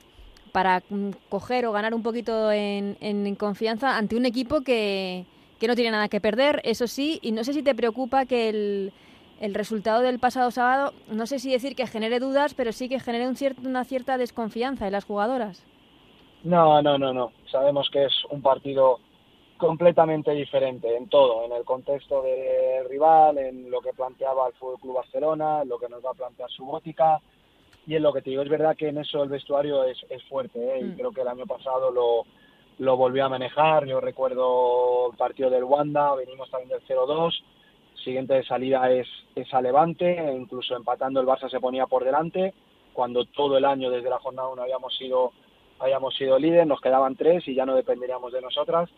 [0.52, 0.82] para
[1.30, 5.26] coger o ganar un poquito en, en confianza ante un equipo que,
[5.60, 8.50] que no tiene nada que perder, eso sí, y no sé si te preocupa que
[8.50, 8.94] el,
[9.42, 13.00] el resultado del pasado sábado, no sé si decir que genere dudas, pero sí que
[13.00, 15.64] genere un cier- una cierta desconfianza en las jugadoras.
[16.44, 19.00] no no no no sabemos que es un partido
[19.58, 24.80] completamente diferente en todo en el contexto del rival en lo que planteaba el Fútbol
[24.80, 27.20] Club Barcelona en lo que nos va a plantear su gótica
[27.88, 30.24] y en lo que te digo es verdad que en eso el vestuario es, es
[30.26, 30.80] fuerte ¿eh?
[30.82, 30.96] y Mm.
[30.98, 32.26] creo que el año pasado lo
[32.78, 33.86] lo volvió a manejar.
[33.86, 37.32] Yo recuerdo el partido del Wanda, venimos también del 0-2.
[38.06, 42.54] Siguiente de salida es, es a Levante, incluso empatando el Barça se ponía por delante,
[42.94, 45.32] cuando todo el año desde la jornada 1 habíamos sido,
[45.80, 48.92] habíamos sido líder, nos quedaban tres y ya no dependeríamos de nosotras.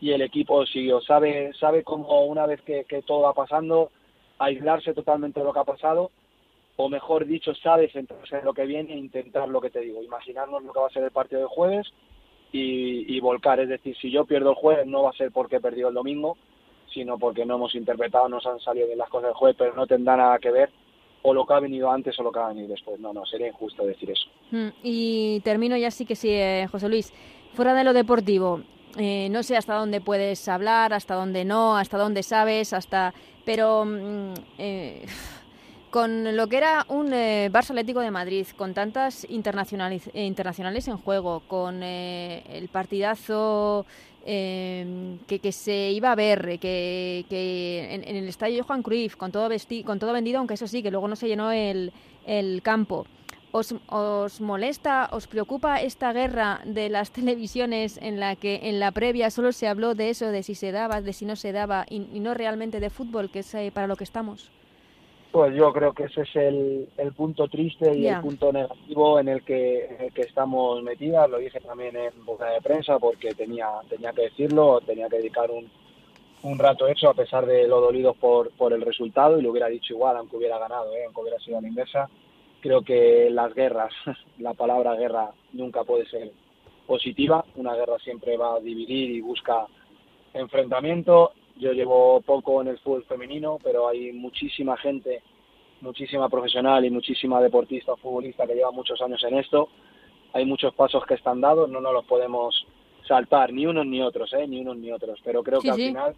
[0.00, 3.90] Y el equipo siguió, sabe, sabe cómo una vez que, todo va pasando,
[4.38, 6.10] aislarse totalmente de lo que ha pasado,
[6.76, 10.02] o mejor dicho, sabe centrarse en lo que viene e intentar lo que te digo,
[10.02, 11.92] imaginarnos lo que va a ser el partido del jueves
[12.50, 13.60] y, y volcar.
[13.60, 15.94] Es decir, si yo pierdo el jueves no va a ser porque he perdido el
[15.94, 16.38] domingo,
[16.94, 19.86] sino porque no hemos interpretado, nos han salido bien las cosas del jueves, pero no
[19.86, 20.70] tendrá nada que ver
[21.22, 23.00] o lo que ha venido antes o lo que va a venir después.
[23.00, 24.28] No, no, sería injusto decir eso.
[24.50, 27.12] Mm, Y termino ya sí que sí, eh, José Luis.
[27.54, 28.60] Fuera de lo deportivo,
[28.98, 33.12] eh, no sé hasta dónde puedes hablar, hasta dónde no, hasta dónde sabes, hasta...
[33.44, 35.04] Pero mm, eh,
[35.94, 40.88] con lo que era un eh, Barça Atlético de Madrid, con tantas internacionales, eh, internacionales
[40.88, 43.86] en juego, con eh, el partidazo
[44.26, 49.14] eh, que, que se iba a ver, que, que en, en el estadio Juan Cruyff,
[49.14, 51.92] con todo, vesti con todo vendido, aunque eso sí, que luego no se llenó el,
[52.26, 53.06] el campo.
[53.52, 58.90] ¿Os, ¿Os molesta, os preocupa esta guerra de las televisiones en la que en la
[58.90, 61.86] previa solo se habló de eso, de si se daba, de si no se daba,
[61.88, 64.50] y, y no realmente de fútbol, que es eh, para lo que estamos?
[65.34, 69.26] Pues yo creo que ese es el, el punto triste y el punto negativo en
[69.26, 71.28] el que, en el que estamos metidas.
[71.28, 75.50] Lo dije también en boca de prensa porque tenía, tenía que decirlo, tenía que dedicar
[75.50, 75.68] un,
[76.44, 79.66] un rato eso a pesar de lo dolidos por, por el resultado y lo hubiera
[79.66, 81.02] dicho igual aunque hubiera ganado, ¿eh?
[81.04, 82.08] aunque hubiera sido a la inversa.
[82.60, 83.92] Creo que las guerras,
[84.38, 86.30] la palabra guerra nunca puede ser
[86.86, 87.44] positiva.
[87.56, 89.66] Una guerra siempre va a dividir y busca
[90.32, 91.32] enfrentamiento.
[91.56, 95.22] Yo llevo poco en el fútbol femenino, pero hay muchísima gente,
[95.80, 99.68] muchísima profesional y muchísima deportista o futbolista que lleva muchos años en esto.
[100.32, 102.66] Hay muchos pasos que están dados, no nos los podemos
[103.06, 104.46] saltar, ni unos ni otros, ¿eh?
[104.48, 105.20] ni unos ni otros.
[105.24, 105.86] Pero creo Sí, que al sí.
[105.88, 106.14] final,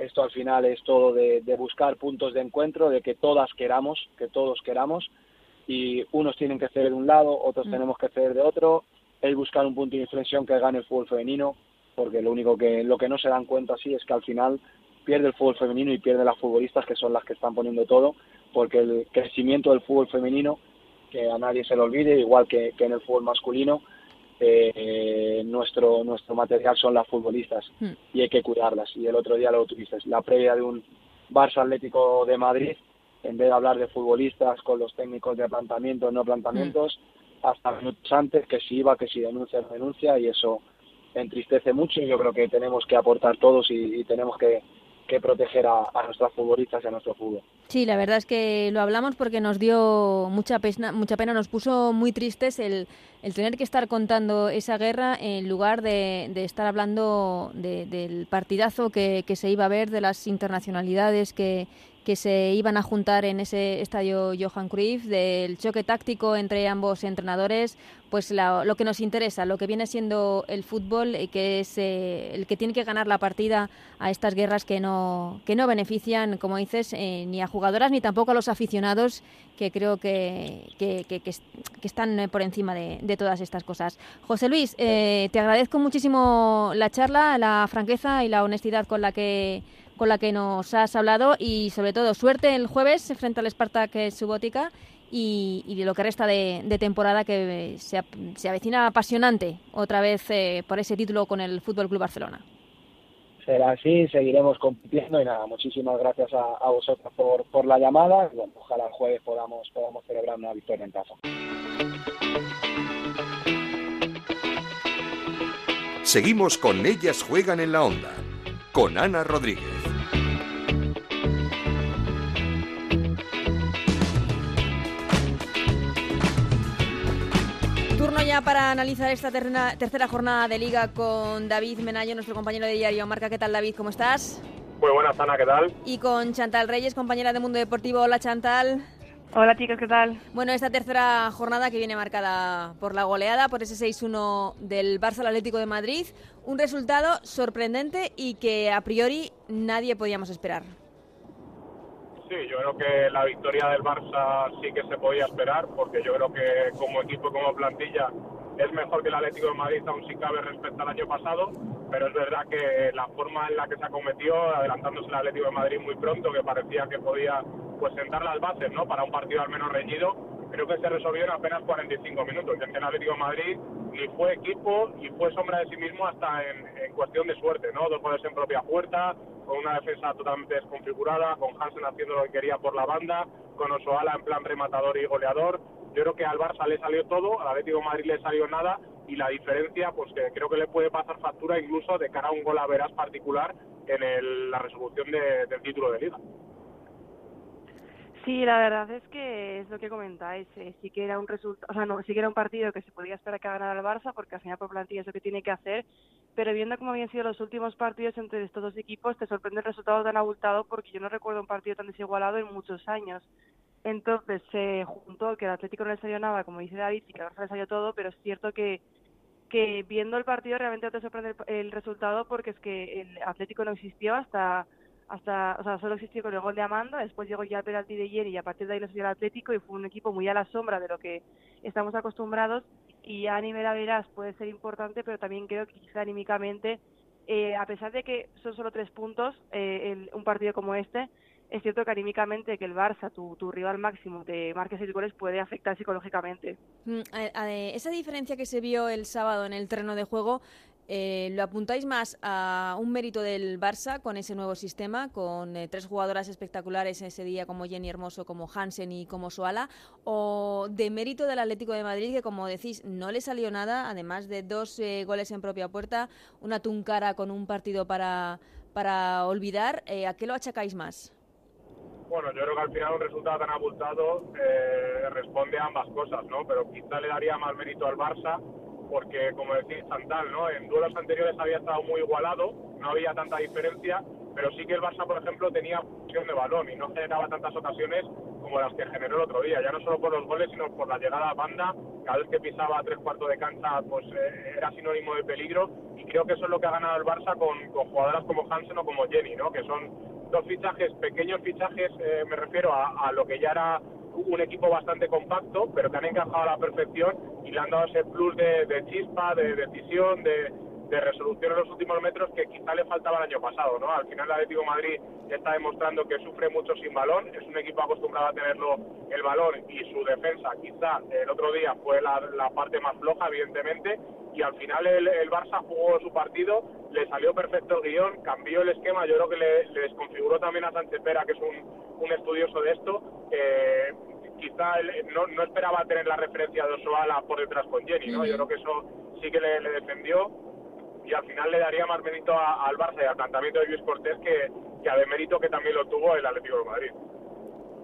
[0.00, 4.08] esto al final es todo de, de buscar puntos de encuentro, de que todas queramos,
[4.18, 5.08] que todos queramos,
[5.68, 7.70] y unos tienen que ceder de un lado, otros Mm.
[7.70, 8.82] tenemos que ceder de otro,
[9.22, 11.54] es buscar un punto de inflexión que gane el fútbol femenino,
[11.94, 14.60] porque lo único que lo que no se dan cuenta así es que al final
[15.04, 18.14] pierde el fútbol femenino y pierde las futbolistas que son las que están poniendo todo,
[18.52, 20.58] porque el crecimiento del fútbol femenino,
[21.10, 23.82] que a nadie se le olvide, igual que, que en el fútbol masculino,
[24.40, 27.92] eh, nuestro nuestro material son las futbolistas Mm.
[28.14, 28.90] y hay que cuidarlas.
[28.96, 30.82] Y el otro día lo tuviste, la previa de un
[31.30, 32.76] Barça Atlético de Madrid,
[33.22, 36.98] en vez de hablar de futbolistas con los técnicos de planteamientos, no planteamientos,
[37.42, 40.60] hasta minutos antes, que si iba, que si denuncia, denuncia, y eso
[41.14, 44.62] entristece mucho y yo creo que tenemos que aportar todos y, tenemos que,
[45.06, 47.42] que proteger a, a nuestras futbolistas y a nuestro fútbol.
[47.68, 51.48] Sí, la verdad es que lo hablamos porque nos dio mucha pena, mucha pena nos
[51.48, 52.86] puso muy tristes el,
[53.22, 58.26] el tener que estar contando esa guerra en lugar de, de estar hablando de- del
[58.26, 61.66] partidazo que, que se iba a ver, de las internacionalidades que,
[62.04, 67.02] que se iban a juntar en ese estadio Johan Cruyff, del choque táctico entre ambos
[67.02, 67.78] entrenadores,
[68.10, 71.78] pues la- lo que nos interesa, lo que viene siendo el fútbol, eh, que es
[71.78, 75.66] eh, el que tiene que ganar la partida a estas guerras que no, que no
[75.66, 79.22] benefician, como dices, eh, ni a jugadoras ni tampoco a los aficionados,
[79.56, 81.42] que creo que, que, que- que es-
[81.80, 83.96] que están eh, por encima de, todas estas cosas.
[84.26, 89.12] José Luis, eh, te agradezco muchísimo la charla, la franqueza y la honestidad con la
[89.12, 89.62] que
[89.96, 93.94] con la que nos has hablado y sobre todo suerte el jueves frente al Spartak
[93.94, 94.72] eh, Subotica
[95.12, 98.02] y, y lo que resta de, temporada que se,
[98.34, 102.40] se avecina apasionante otra vez eh, por ese título con el Fútbol Club Barcelona.
[103.44, 108.30] Será así, seguiremos compitiendo y nada, muchísimas gracias a, a vosotros por, por la llamada
[108.34, 111.14] bueno, ojalá el jueves podamos, podamos celebrar una victoria en casa.
[116.02, 118.12] Seguimos con Ellas Juegan en la Onda,
[118.72, 119.93] con Ana Rodríguez.
[128.14, 132.64] Turno ya para analizar esta terna- tercera jornada de liga con David Menayo, nuestro compañero
[132.64, 133.28] de diario Marca.
[133.28, 133.74] ¿Qué tal David?
[133.76, 134.40] ¿Cómo estás?
[134.80, 135.74] Muy buenas, Ana, ¿qué tal?
[135.84, 138.02] Y con Chantal Reyes, compañera de Mundo Deportivo.
[138.02, 138.84] Hola Chantal.
[139.34, 140.16] Hola chicos, ¿qué tal?
[140.32, 145.18] Bueno, esta tercera jornada que viene marcada por la goleada, por ese 6-1 del Barça
[145.18, 146.06] al Atlético de Madrid,
[146.44, 150.62] un resultado sorprendente y que a priori nadie podíamos esperar.
[152.34, 156.14] Sí, yo creo que la victoria del Barça sí que se podía esperar, porque yo
[156.14, 158.08] creo que como equipo, como plantilla,
[158.58, 161.52] es mejor que el Atlético de Madrid, aún si cabe respecto al año pasado,
[161.92, 165.52] pero es verdad que la forma en la que se acometió, adelantándose el Atlético de
[165.52, 167.40] Madrid muy pronto, que parecía que podía
[167.78, 168.84] pues sentar las bases ¿no?
[168.84, 170.16] para un partido al menos reñido,
[170.50, 172.56] creo que se resolvió en apenas 45 minutos.
[172.58, 173.58] Que el Atlético de Madrid
[173.92, 177.68] ni fue equipo ni fue sombra de sí mismo hasta en, en cuestión de suerte,
[177.72, 177.88] ¿no?
[177.88, 179.14] Dos goles en propia puerta,
[179.46, 183.26] con una defensa totalmente desconfigurada, con Hansen haciendo lo que quería por la banda,
[183.56, 185.60] con Osoala en plan rematador y goleador.
[185.94, 188.80] Yo creo que al Barça le salió todo, al Atlético de Madrid le salió nada
[189.06, 192.32] y la diferencia, pues que creo que le puede pasar factura incluso de cara a
[192.32, 193.54] un gol a veras particular
[193.86, 196.16] en el- la resolución de- del título de liga.
[198.24, 200.48] Sí, la verdad es que es lo que comentáis.
[200.56, 202.80] eh, sí que era un resultado, o sea, no, sí que era un partido que
[202.82, 205.20] se podía esperar que ganara el Barça, porque al final por plantilla es lo que
[205.20, 205.84] tiene que hacer.
[206.34, 209.66] Pero viendo cómo habían sido los últimos partidos entre estos dos equipos, te sorprende el
[209.66, 213.22] resultado tan abultado, porque yo no recuerdo un partido tan desigualado en muchos años.
[213.84, 217.22] Entonces se juntó que el Atlético no le salió nada, como dice David, y que
[217.22, 218.80] al Barça le salió todo, pero es cierto que
[219.50, 223.18] que viendo el partido realmente no te sorprende el, el resultado porque es que el
[223.24, 224.66] Atlético no existió hasta
[225.08, 227.94] hasta o sea solo existió con el gol de Amanda después llegó ya el penalti
[227.96, 230.12] de Jenny y a partir de ahí lo subió el Atlético y fue un equipo
[230.12, 231.22] muy a la sombra de lo que
[231.62, 232.64] estamos acostumbrados
[233.02, 236.80] y ya a nivel a veras puede ser importante pero también creo que quizá anímicamente
[237.26, 241.08] eh, a pesar de que son solo tres puntos eh, el- un partido como este
[241.50, 245.12] es cierto que anímicamente que el Barça, tu, tu rival máximo, te marque seis goles
[245.14, 246.56] puede afectar psicológicamente.
[246.86, 250.40] Mm, esa diferencia que se vio el sábado en el terreno de juego,
[250.86, 255.68] eh, ¿lo apuntáis más a un mérito del Barça con ese nuevo sistema, con eh,
[255.68, 259.70] tres jugadoras espectaculares ese día como Jenny Hermoso, como Hansen y como Soala,
[260.04, 264.28] o de mérito del Atlético de Madrid que, como decís, no le salió nada, además
[264.28, 266.08] de dos eh, goles en propia puerta,
[266.40, 268.38] una tuncara con un partido para,
[268.74, 271.14] para olvidar, eh, ¿a qué lo achacáis más?
[272.10, 274.32] Bueno, yo creo que al final un resultado tan abultado
[275.10, 276.46] responde a ambas cosas, ¿no?
[276.46, 278.40] Pero quizá le daría más mérito al Barça
[278.90, 280.48] porque, como decía Chantal, ¿no?
[280.50, 284.02] En duelos anteriores había estado muy igualado, no había tanta diferencia,
[284.34, 287.54] pero sí que el Barça, por ejemplo, tenía posición de balón y no generaba tantas
[287.56, 288.04] ocasiones
[288.42, 290.86] como las que generó el otro día, ya no solo por los goles, sino por
[290.88, 294.70] la llegada a banda, cada vez que pisaba tres cuartos de cancha, pues eh, era
[294.72, 297.56] sinónimo de peligro, y creo que eso es lo que ha ganado el Barça con,
[297.72, 299.50] con jugadoras como Hansen o como Jenny, ¿no?
[299.50, 303.80] Que son dos fichajes, pequeños fichajes, eh, me refiero a, a lo que ya era
[304.14, 307.86] un equipo bastante compacto, pero que han encajado a la perfección y le han dado
[307.86, 310.52] ese plus de, de chispa, de decisión, de,
[310.88, 313.90] de resolución en los últimos metros que quizá le faltaba el año pasado, ¿no?
[313.90, 317.56] Al final el Atlético de Madrid está demostrando que sufre mucho sin balón, es un
[317.56, 318.76] equipo acostumbrado a tenerlo
[319.10, 323.28] el balón y su defensa quizá el otro día fue la, la parte más floja,
[323.28, 323.98] evidentemente,
[324.34, 328.62] y al final el, el Barça jugó su partido, le salió perfecto el guion, cambió
[328.62, 332.02] el esquema, yo creo que le, le desconfiguró también a Sánchez Pera, que es un,
[332.02, 333.94] un estudioso de esto, eh,
[334.38, 338.26] quizá él no, no esperaba tener la referencia de Osoala por detrás con Jenny, ¿no?
[338.26, 338.84] Yo creo que eso
[339.22, 340.43] sí que le, le defendió
[341.04, 343.82] y al final le daría más mérito a- al Barça y al planteamiento de Luis
[343.82, 344.50] Cortés que,
[344.82, 346.90] que a de mérito que también lo tuvo el Atlético de Madrid.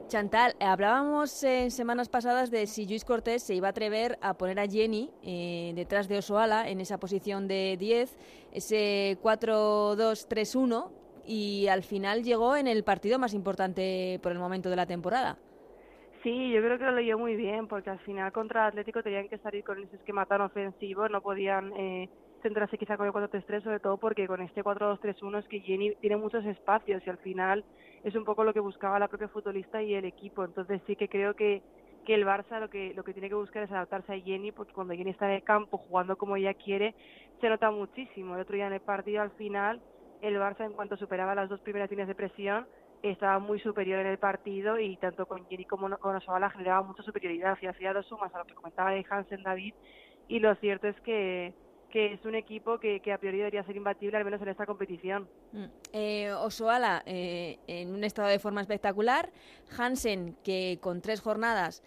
[0.08, 4.34] Chantal, eh, hablábamos en semanas pasadas de si Luis Cortés se iba a atrever a
[4.34, 8.18] poner a Jenny eh, detrás de Osoala en esa posición de 10,
[8.52, 10.90] ese 4-2-3-1,
[11.26, 15.36] y al final llegó en el partido más importante por el momento de la temporada.
[16.24, 19.38] Sí, yo creo que lo leyó muy bien, porque al final contra Atlético tenían que
[19.38, 22.08] salir con ese esquema tan ofensivo, no podían eh,
[22.42, 26.16] centrarse quizá con el 4-3-3, sobre todo porque con este 4-2-3-1 es que Jenny tiene
[26.16, 27.64] muchos espacios y al final
[28.04, 30.44] es un poco lo que buscaba la propia futbolista y el equipo.
[30.44, 31.62] Entonces sí que creo que,
[32.04, 34.72] que el Barça lo que, lo que tiene que buscar es adaptarse a Jenny, porque
[34.72, 36.94] cuando Jenny está en el campo jugando como ella quiere,
[37.40, 38.34] se nota muchísimo.
[38.34, 39.80] El otro día en el partido al final,
[40.22, 42.66] el Barça en cuanto superaba las dos primeras líneas de presión,
[43.02, 47.02] estaba muy superior en el partido y tanto con Jenny como con Osoala generaba mucha
[47.02, 49.72] superioridad y hacía dos sumas a lo que comentaba de Hansen David
[50.30, 51.52] y lo cierto es que,
[51.90, 54.66] que es un equipo que, que a priori debería ser imbatible al menos en esta
[54.66, 55.28] competición.
[55.52, 55.64] Mm.
[55.92, 59.30] Eh, Osoala eh, en un estado de forma espectacular.
[59.76, 61.82] Hansen, que con tres jornadas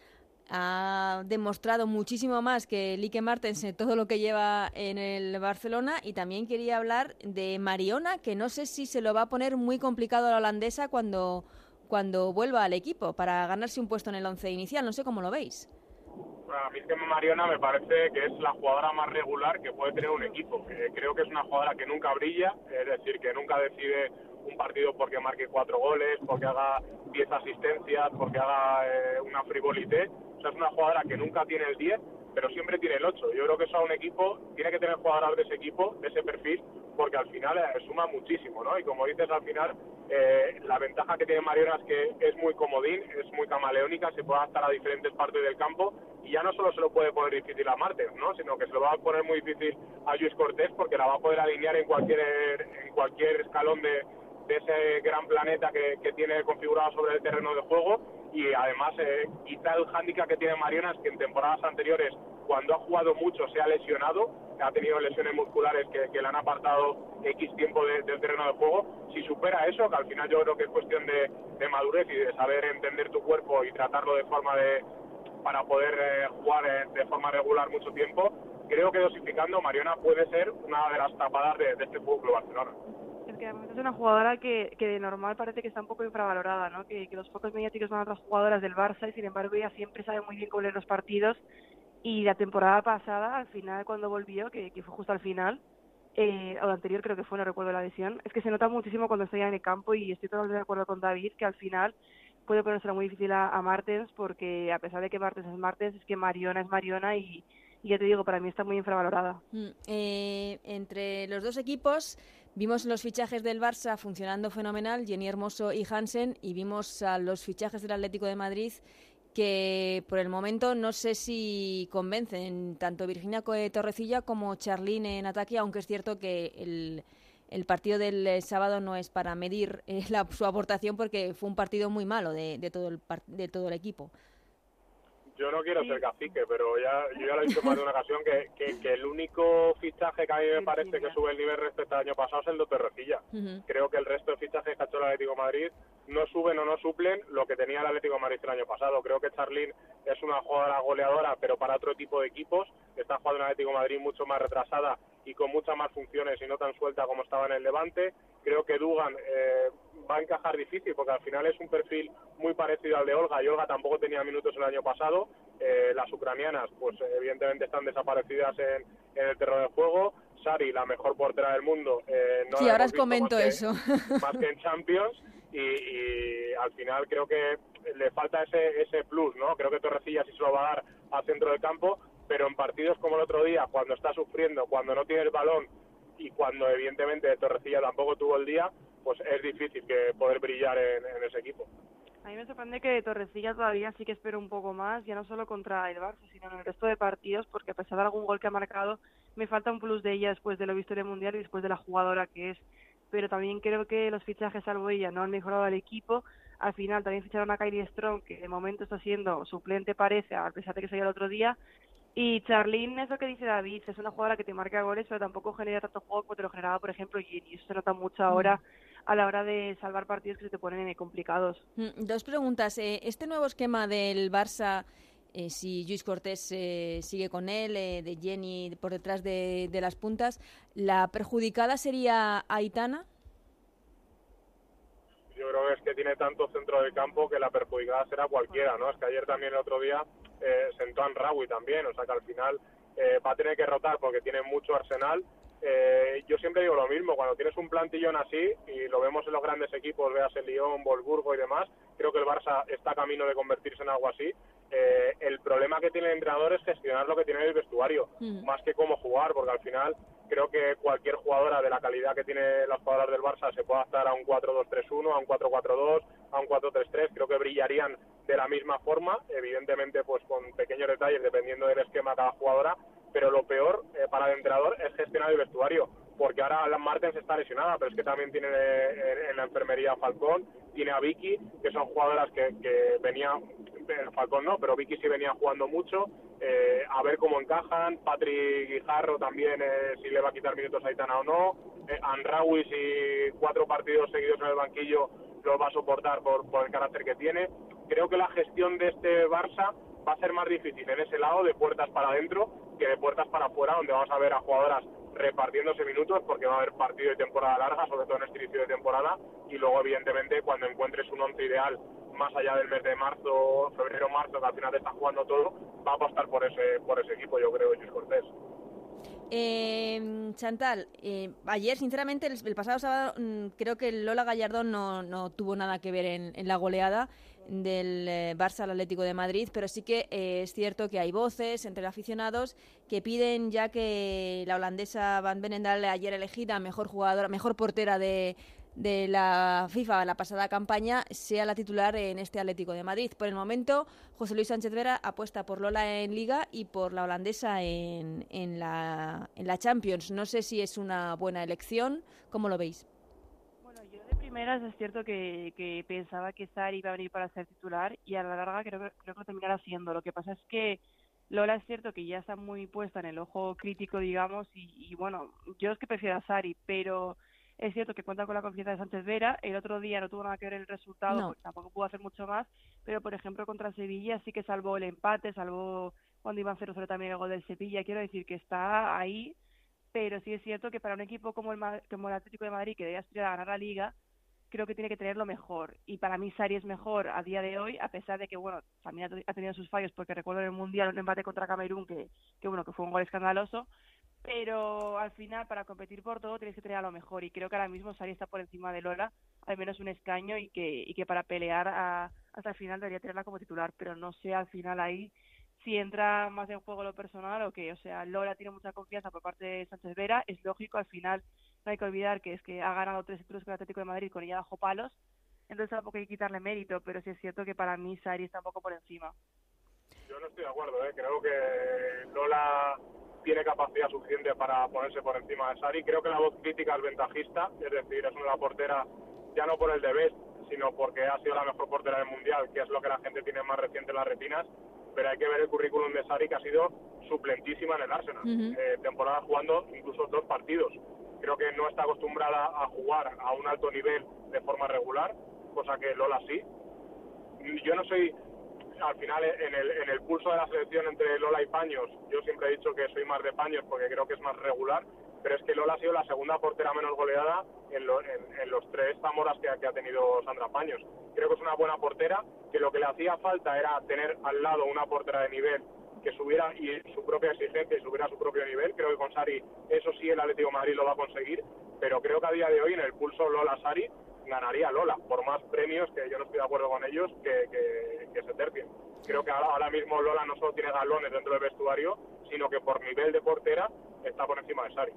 [0.50, 5.96] ha demostrado muchísimo más que Lique Martens en todo lo que lleva en el Barcelona.
[6.04, 9.58] Y también quería hablar de Mariona, que no sé si se lo va a poner
[9.58, 11.46] muy complicado a la holandesa cuando,
[11.88, 14.84] cuando vuelva al equipo para ganarse un puesto en el once inicial.
[14.86, 15.70] No sé cómo lo veis.
[16.54, 19.94] A mí es que Mariona me parece que es la jugadora más regular que puede
[19.94, 20.64] tener un equipo.
[20.94, 24.12] creo que es una jugadora que nunca brilla, es decir, que nunca decide
[24.46, 26.80] un partido porque marque cuatro goles, porque haga
[27.12, 30.10] diez asistencias, porque haga eh, una frivolité.
[30.38, 32.00] O sea, es una jugadora que nunca tiene el 10,
[32.36, 33.34] pero siempre tiene el 8.
[33.34, 36.10] Yo creo que eso a un equipo tiene que tener jugadoras de ese equipo, de
[36.10, 36.62] ese perfil,
[36.96, 38.78] porque al final eh, suma muchísimo, ¿no?
[38.78, 39.76] Y como dices, al final
[40.10, 44.24] eh, la ventaja que tiene Mariona es que es muy comodín, es muy camaleónica, se
[44.24, 45.94] puede adaptar a diferentes partes del campo
[46.24, 48.34] y ya no solo se lo puede poner difícil a Martens, ¿no?
[48.36, 51.16] Sino que se lo va a poner muy difícil a Luis Cortés porque la va
[51.16, 52.20] a poder alinear en cualquier
[52.86, 54.02] en cualquier escalón de,
[54.50, 59.26] ese gran planeta que, que tiene configurado sobre el terreno de juego y además eh,
[59.46, 62.14] quizá el hándicap que tiene Mariona es que en temporadas anteriores
[62.46, 64.30] cuando ha jugado mucho se ha lesionado,
[64.62, 68.54] ha tenido lesiones musculares que, que le han apartado X tiempo de- del terreno de
[68.54, 69.08] juego.
[69.14, 72.16] Si supera eso, que al final yo creo que es cuestión de, de madurez y
[72.16, 74.84] de saber entender tu cuerpo y tratarlo de forma de
[75.44, 78.32] para poder eh, jugar eh, de forma regular mucho tiempo,
[78.70, 82.72] creo que dosificando Mariona puede ser una de las tapadas de, de este Fútbol Barcelona.
[83.28, 86.04] Es que además es una jugadora que, que de normal parece que está un poco
[86.04, 86.86] infravalorada, ¿no?
[86.86, 89.70] Que, que los focos mediáticos van a otras jugadoras del Barça y sin embargo ella
[89.72, 91.38] siempre sabe muy bien cómo leer los partidos
[92.04, 95.62] y la temporada pasada, al final cuando volvió, que, que fue justo al final,
[96.16, 98.68] eh, o la anterior creo que fue, no recuerdo la lesión, es que se nota
[98.68, 101.46] muchísimo cuando está ya en el campo y estoy totalmente de acuerdo con David que
[101.46, 101.96] al final
[102.46, 106.06] puede ponérsela muy difícil a, Martens porque a pesar de que Martens es Martens, es
[106.06, 107.44] que Mariona es Mariona y,
[107.84, 109.42] ya te digo, para mí está muy infravalorada.
[109.52, 112.18] Mm, eh, entre los dos equipos
[112.56, 117.44] vimos los fichajes del Barça funcionando fenomenal, Jenny Hermoso y Hansen, y vimos a los
[117.44, 118.74] fichajes del Atlético de Madrid
[119.34, 125.58] que por el momento no sé si convencen tanto Virginia Torrecilla como Charlene en ataque,
[125.58, 127.04] aunque es cierto que el,
[127.54, 131.50] el partido del eh, sábado no es para medir eh, la- su aportación porque fue
[131.50, 134.10] un partido muy malo de, de todo, el, de todo el equipo.
[135.36, 137.90] Yo no quiero ser cacique, pero ya, yo ya lo he dicho más de una
[137.92, 141.38] ocasión que, que, que el único fichaje que a mí me parece que sube el
[141.40, 143.20] nivel respecto al año pasado es el de Torrecilla.
[143.66, 145.68] Creo que el resto de fichajes que ha hecho el Atlético de Madrid
[146.08, 149.02] no suben o no suplen lo que tenía el Atlético de Madrid el año pasado.
[149.02, 149.72] Creo que Charlín
[150.06, 152.68] es una jugadora goleadora, pero para otro tipo de equipos.
[152.96, 156.42] Está jugando en el Atlético de Madrid mucho más retrasada y con muchas más funciones
[156.42, 158.14] y no tan suelta como estaba en el Levante.
[158.44, 159.70] Creo que Dugan eh,
[160.10, 163.42] va a encajar difícil porque al final es un perfil muy parecido al de Olga
[163.42, 165.28] y Olga tampoco tenía minutos el año pasado.
[165.60, 168.84] Eh, las ucranianas, pues evidentemente están desaparecidas en,
[169.16, 170.14] en el terreno de juego.
[170.44, 173.72] Sari, la mejor portera del mundo, eh, no sí, ahora os comento más que- eso.
[174.22, 177.58] más que en Champions y, y al final creo que
[177.96, 179.56] le falta ese ese plus, ¿no?
[179.56, 181.98] Creo que Torrecilla sí se lo va a dar al centro del campo,
[182.28, 185.68] pero en partidos como el otro día, cuando está sufriendo, cuando no tiene el balón
[186.18, 188.72] y cuando evidentemente Torrecilla tampoco tuvo el día,
[189.04, 191.68] pues es difícil que poder brillar en, ese equipo.
[192.24, 195.26] A mí me sorprende que Torrecilla todavía sí que espero un poco más, ya no
[195.26, 198.26] solo contra el Barça, sino en el resto de partidos, porque a pesar de algún
[198.26, 199.00] gol que ha marcado,
[199.36, 201.64] me falta un plus de ella después de lo visto en el Mundial y después
[201.64, 202.58] de la jugadora que es.
[203.12, 206.24] Pero también creo que los fichajes, salvo ella, no han mejorado al equipo.
[206.60, 210.50] Al final también ficharon a Kylie Strong, que de momento está siendo suplente, parece, a
[210.52, 211.58] pesar de que salió el otro día.
[212.16, 215.20] Y Charlene, es lo que dice David, es una jugadora que te marca goles, pero
[215.20, 217.56] tampoco genera tanto juego como te lo generaba, por ejemplo, Jenny.
[217.56, 218.62] Eso se nota mucho ahora
[219.06, 221.58] a la hora de salvar partidos que se te ponen complicados.
[221.76, 222.78] Mm, Dos preguntas.
[222.78, 224.86] Eh, Este nuevo esquema del Barça,
[225.34, 229.82] eh, si Luis Cortés eh, sigue con él, eh, de Jenny por detrás de, de
[229.82, 230.40] las puntas,
[230.76, 233.06] ¿la perjudicada sería Aitana?
[235.44, 238.78] Yo creo que es que tiene tanto centro del campo que la perjudicada será cualquiera,
[238.78, 238.90] ¿no?
[238.90, 240.02] Es que ayer también el otro día
[240.40, 242.58] eh, sentó a Rawi también, o sea que al final
[242.96, 245.22] eh, va a tener que rotar porque tiene mucho arsenal.
[245.62, 249.34] Eh, yo siempre digo lo mismo, cuando tienes un plantillón así, y lo vemos en
[249.34, 251.68] los grandes equipos, veas el Lyon, Wolfsburgo y demás,
[251.98, 254.32] creo que el Barça está camino de convertirse en algo así.
[254.72, 258.08] Eh, el problema que tiene el entrenador es gestionar lo que tiene en el vestuario,
[258.22, 258.46] Mm.
[258.46, 259.94] más que cómo jugar, porque al final
[260.30, 263.82] creo que cualquier jugadora de la calidad que tiene las jugadoras del Barça se puede
[263.82, 266.02] adaptar a un 4-2-3-1, a un 4-4-2,
[266.32, 267.98] a un 4-3-3, creo que brillarían
[268.28, 272.76] de la misma forma, evidentemente pues con pequeños detalles dependiendo del esquema de cada jugadora,
[273.12, 277.16] pero lo peor eh, para el entrenador es gestionar el vestuario, porque ahora Alan Martens
[277.16, 281.00] está lesionada, pero es que también tiene eh, en, en la enfermería Falcón, tiene a
[281.00, 283.44] Vicky, que son jugadoras que, que venían,
[284.14, 286.06] Falcón no, pero Vicky sí venía jugando mucho,
[286.40, 290.84] eh, a ver cómo encajan, Patrick Guijarro también, eh, si le va a quitar minutos
[290.84, 291.56] a Aitana o no,
[291.88, 295.10] eh, Anraoui si cuatro partidos seguidos en el banquillo
[295.44, 297.50] lo va a soportar por, por el carácter que tiene.
[297.90, 299.74] Creo que la gestión de este Barça
[300.08, 303.28] va a ser más difícil en ese lado de puertas para adentro que de puertas
[303.28, 304.84] para afuera, donde vamos a ver a jugadoras
[305.16, 308.62] repartiéndose minutos porque va a haber partido de temporada larga, sobre todo en este inicio
[308.62, 309.18] de temporada,
[309.50, 311.80] y luego evidentemente cuando encuentres un once ideal
[312.18, 315.54] más allá del mes de marzo, febrero, marzo, que al final está jugando todo,
[315.86, 318.24] va a apostar por ese, por ese equipo, yo creo, Luis Cortés.
[319.32, 325.02] Eh, Chantal, eh, ayer, sinceramente, el, el pasado sábado, mm, creo que Lola Gallardón no,
[325.02, 327.10] no tuvo nada que ver en, en la goleada
[327.48, 331.12] del eh, Barça al Atlético de Madrid, pero sí que eh, es cierto que hay
[331.12, 332.56] voces entre los aficionados
[332.88, 338.36] que piden ya que la holandesa Van Benendal, ayer elegida mejor jugadora, mejor portera de,
[338.76, 343.12] de la FIFA la pasada campaña sea la titular en este Atlético de Madrid.
[343.18, 343.86] Por el momento,
[344.18, 348.60] José Luis Sánchez Vera apuesta por Lola en Liga y por la holandesa en, en,
[348.60, 350.12] la, Champions.
[350.12, 352.04] No sé si es una buena elección.
[352.30, 352.88] ¿Cómo lo veis?
[353.92, 358.00] de primeras es cierto que, que pensaba que Sari iba a venir para ser titular
[358.06, 359.94] y a la larga creo, creo que terminará siendo.
[359.94, 360.80] Lo que pasa es que
[361.30, 364.96] Lola es cierto que ya está muy puesta en el ojo crítico, digamos, y, y
[364.96, 367.18] bueno, yo es que prefiero a Sari, pero
[367.58, 369.38] es cierto que cuenta con la confianza de Sánchez Vera.
[369.42, 371.28] El otro día no tuvo nada que ver el resultado, No.
[371.28, 372.48] porque tampoco pudo hacer mucho más,
[372.84, 377.12] pero por ejemplo contra Sevilla sí que salvó el empate, salvó cuando iban 0-0 también
[377.12, 377.84] el gol del Sevilla.
[377.84, 379.36] Quiero decir que está ahí,
[379.92, 382.76] pero sí es cierto que para un equipo como el, como el Atlético de Madrid,
[382.76, 383.94] que debe aspirar a ganar la Liga,
[384.50, 385.78] creo que tiene que tener lo mejor.
[385.86, 388.62] Y para mí Sari es mejor a día de hoy, a pesar de que, bueno,
[388.84, 392.08] también ha tenido sus fallos, porque recuerdo en el Mundial un empate contra Camerún, que,
[392.40, 393.68] que bueno, que fue un gol escandaloso,
[394.24, 397.50] pero al final para competir por todo tienes que tener a lo mejor y creo
[397.50, 399.12] que ahora mismo Sari está por encima de Lola,
[399.46, 403.00] al menos un escaño y que, y que para pelear a- hasta el final debería
[403.02, 405.12] tenerla como titular, pero no sé al final ahí
[405.64, 407.72] si entra más en juego lo personal o qué.
[407.72, 411.24] O sea, Lola tiene mucha confianza por parte de Sánchez Vera, es lógico, al final
[411.66, 413.86] no hay que olvidar que es que ha ganado tres títulos con el Atlético de
[413.86, 414.92] Madrid con ella bajo palos,
[415.50, 418.40] entonces tampoco hay que quitarle mérito, pero sí es cierto que para mí Sari está
[418.40, 419.14] un poco por encima.
[420.08, 420.92] Yo no estoy de acuerdo, ¿eh?
[420.96, 422.78] creo que Lola
[423.24, 425.84] tiene capacidad suficiente para ponerse por encima de Sari.
[425.84, 428.86] Creo que la voz crítica es ventajista, es decir, es una portera
[429.36, 430.16] ya no por el de Best,
[430.50, 433.24] sino porque ha sido la mejor portera del Mundial, que es lo que la gente
[433.24, 434.46] tiene más reciente en las retinas,
[434.96, 436.70] pero hay que ver el currículum de Sari, que ha sido
[437.08, 438.24] suplentísima en el Arsenal.
[438.24, 438.60] Ujú.
[438.60, 440.72] Eh, temporada jugando incluso dos partidos.
[441.22, 445.16] Creo que no está acostumbrada a jugar a un alto nivel de forma regular,
[445.54, 446.42] cosa que Lola sí.
[447.64, 448.14] Yo no soy,
[448.82, 452.22] al final, en el, en el pulso de la selección entre Lola y Paños, yo
[452.22, 454.84] siempre he dicho que soy más de Paños porque creo que es más regular,
[455.22, 458.70] pero es que Lola ha sido la segunda portera menos goleada en, lo- en- los
[458.72, 460.82] tres Zamoras que, ha- que ha tenido Sandra Paños.
[461.16, 464.42] Creo que es una buena portera, que lo que le hacía falta era tener al
[464.44, 465.64] lado una portera de nivel
[466.04, 468.74] que subiera y su propia exigencia y subiera su propio nivel.
[468.76, 471.42] Creo que con Sari eso sí el Atlético Madrid lo va a conseguir,
[471.80, 473.90] pero creo que a día de hoy en el pulso Lola Sari
[474.26, 477.93] ganaría Lola, por más premios que yo no estoy de acuerdo con ellos que, que,
[478.14, 478.68] que se tercien.
[479.06, 481.98] Creo que ahora, ahora mismo Lola no solo tiene galones dentro del vestuario,
[482.30, 483.70] sino que por nivel de portera
[484.04, 484.94] está por encima de Sari.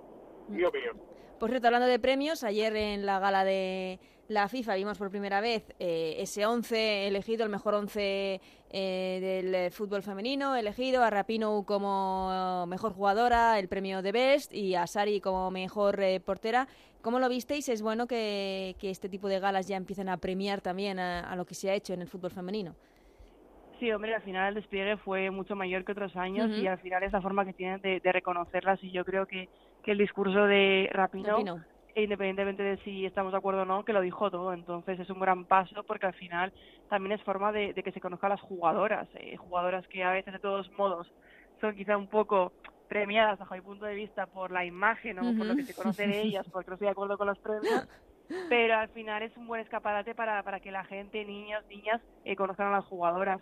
[0.48, 1.00] Mi opinión.
[1.38, 3.98] Por cierto, hablando de premios, ayer en la gala de
[4.28, 8.40] la FIFA vimos por primera vez eh, ese 11 elegido, el mejor 11
[8.70, 14.74] eh, del fútbol femenino, elegido a Rapino como mejor jugadora, el premio de Best, y
[14.74, 16.66] a Sari como mejor eh, portera.
[17.02, 17.68] ¿Cómo lo visteis?
[17.68, 21.36] ¿Es bueno que, que este tipo de galas ya empiecen a premiar también a, a
[21.36, 22.74] lo que se ha hecho en el fútbol femenino?
[23.79, 27.03] Sí, hombre, al final el despliegue fue mucho mayor que otros años y al final
[27.03, 29.51] es la forma que tienen de, de reconocerlas y yo creo que,
[29.83, 31.61] que el discurso de Rapino, Rapinoe.
[31.95, 35.20] independientemente de si estamos de acuerdo o no, que lo dijo todo, entonces es un
[35.20, 36.53] gran paso porque al final
[36.89, 40.33] también es forma de, de que se conozcan las jugadoras, eh, jugadoras que a veces
[40.33, 41.12] de todos modos
[41.61, 42.55] son quizá un poco
[42.89, 46.07] premiadas bajo mi punto de vista por la imagen o por lo que se conoce
[46.07, 47.87] de ellas, porque no estoy de acuerdo con los premios,
[48.49, 52.37] pero al final es un buen escaparate para, para que la gente, niños, niñas, eh,
[52.37, 53.41] conozcan a las jugadoras.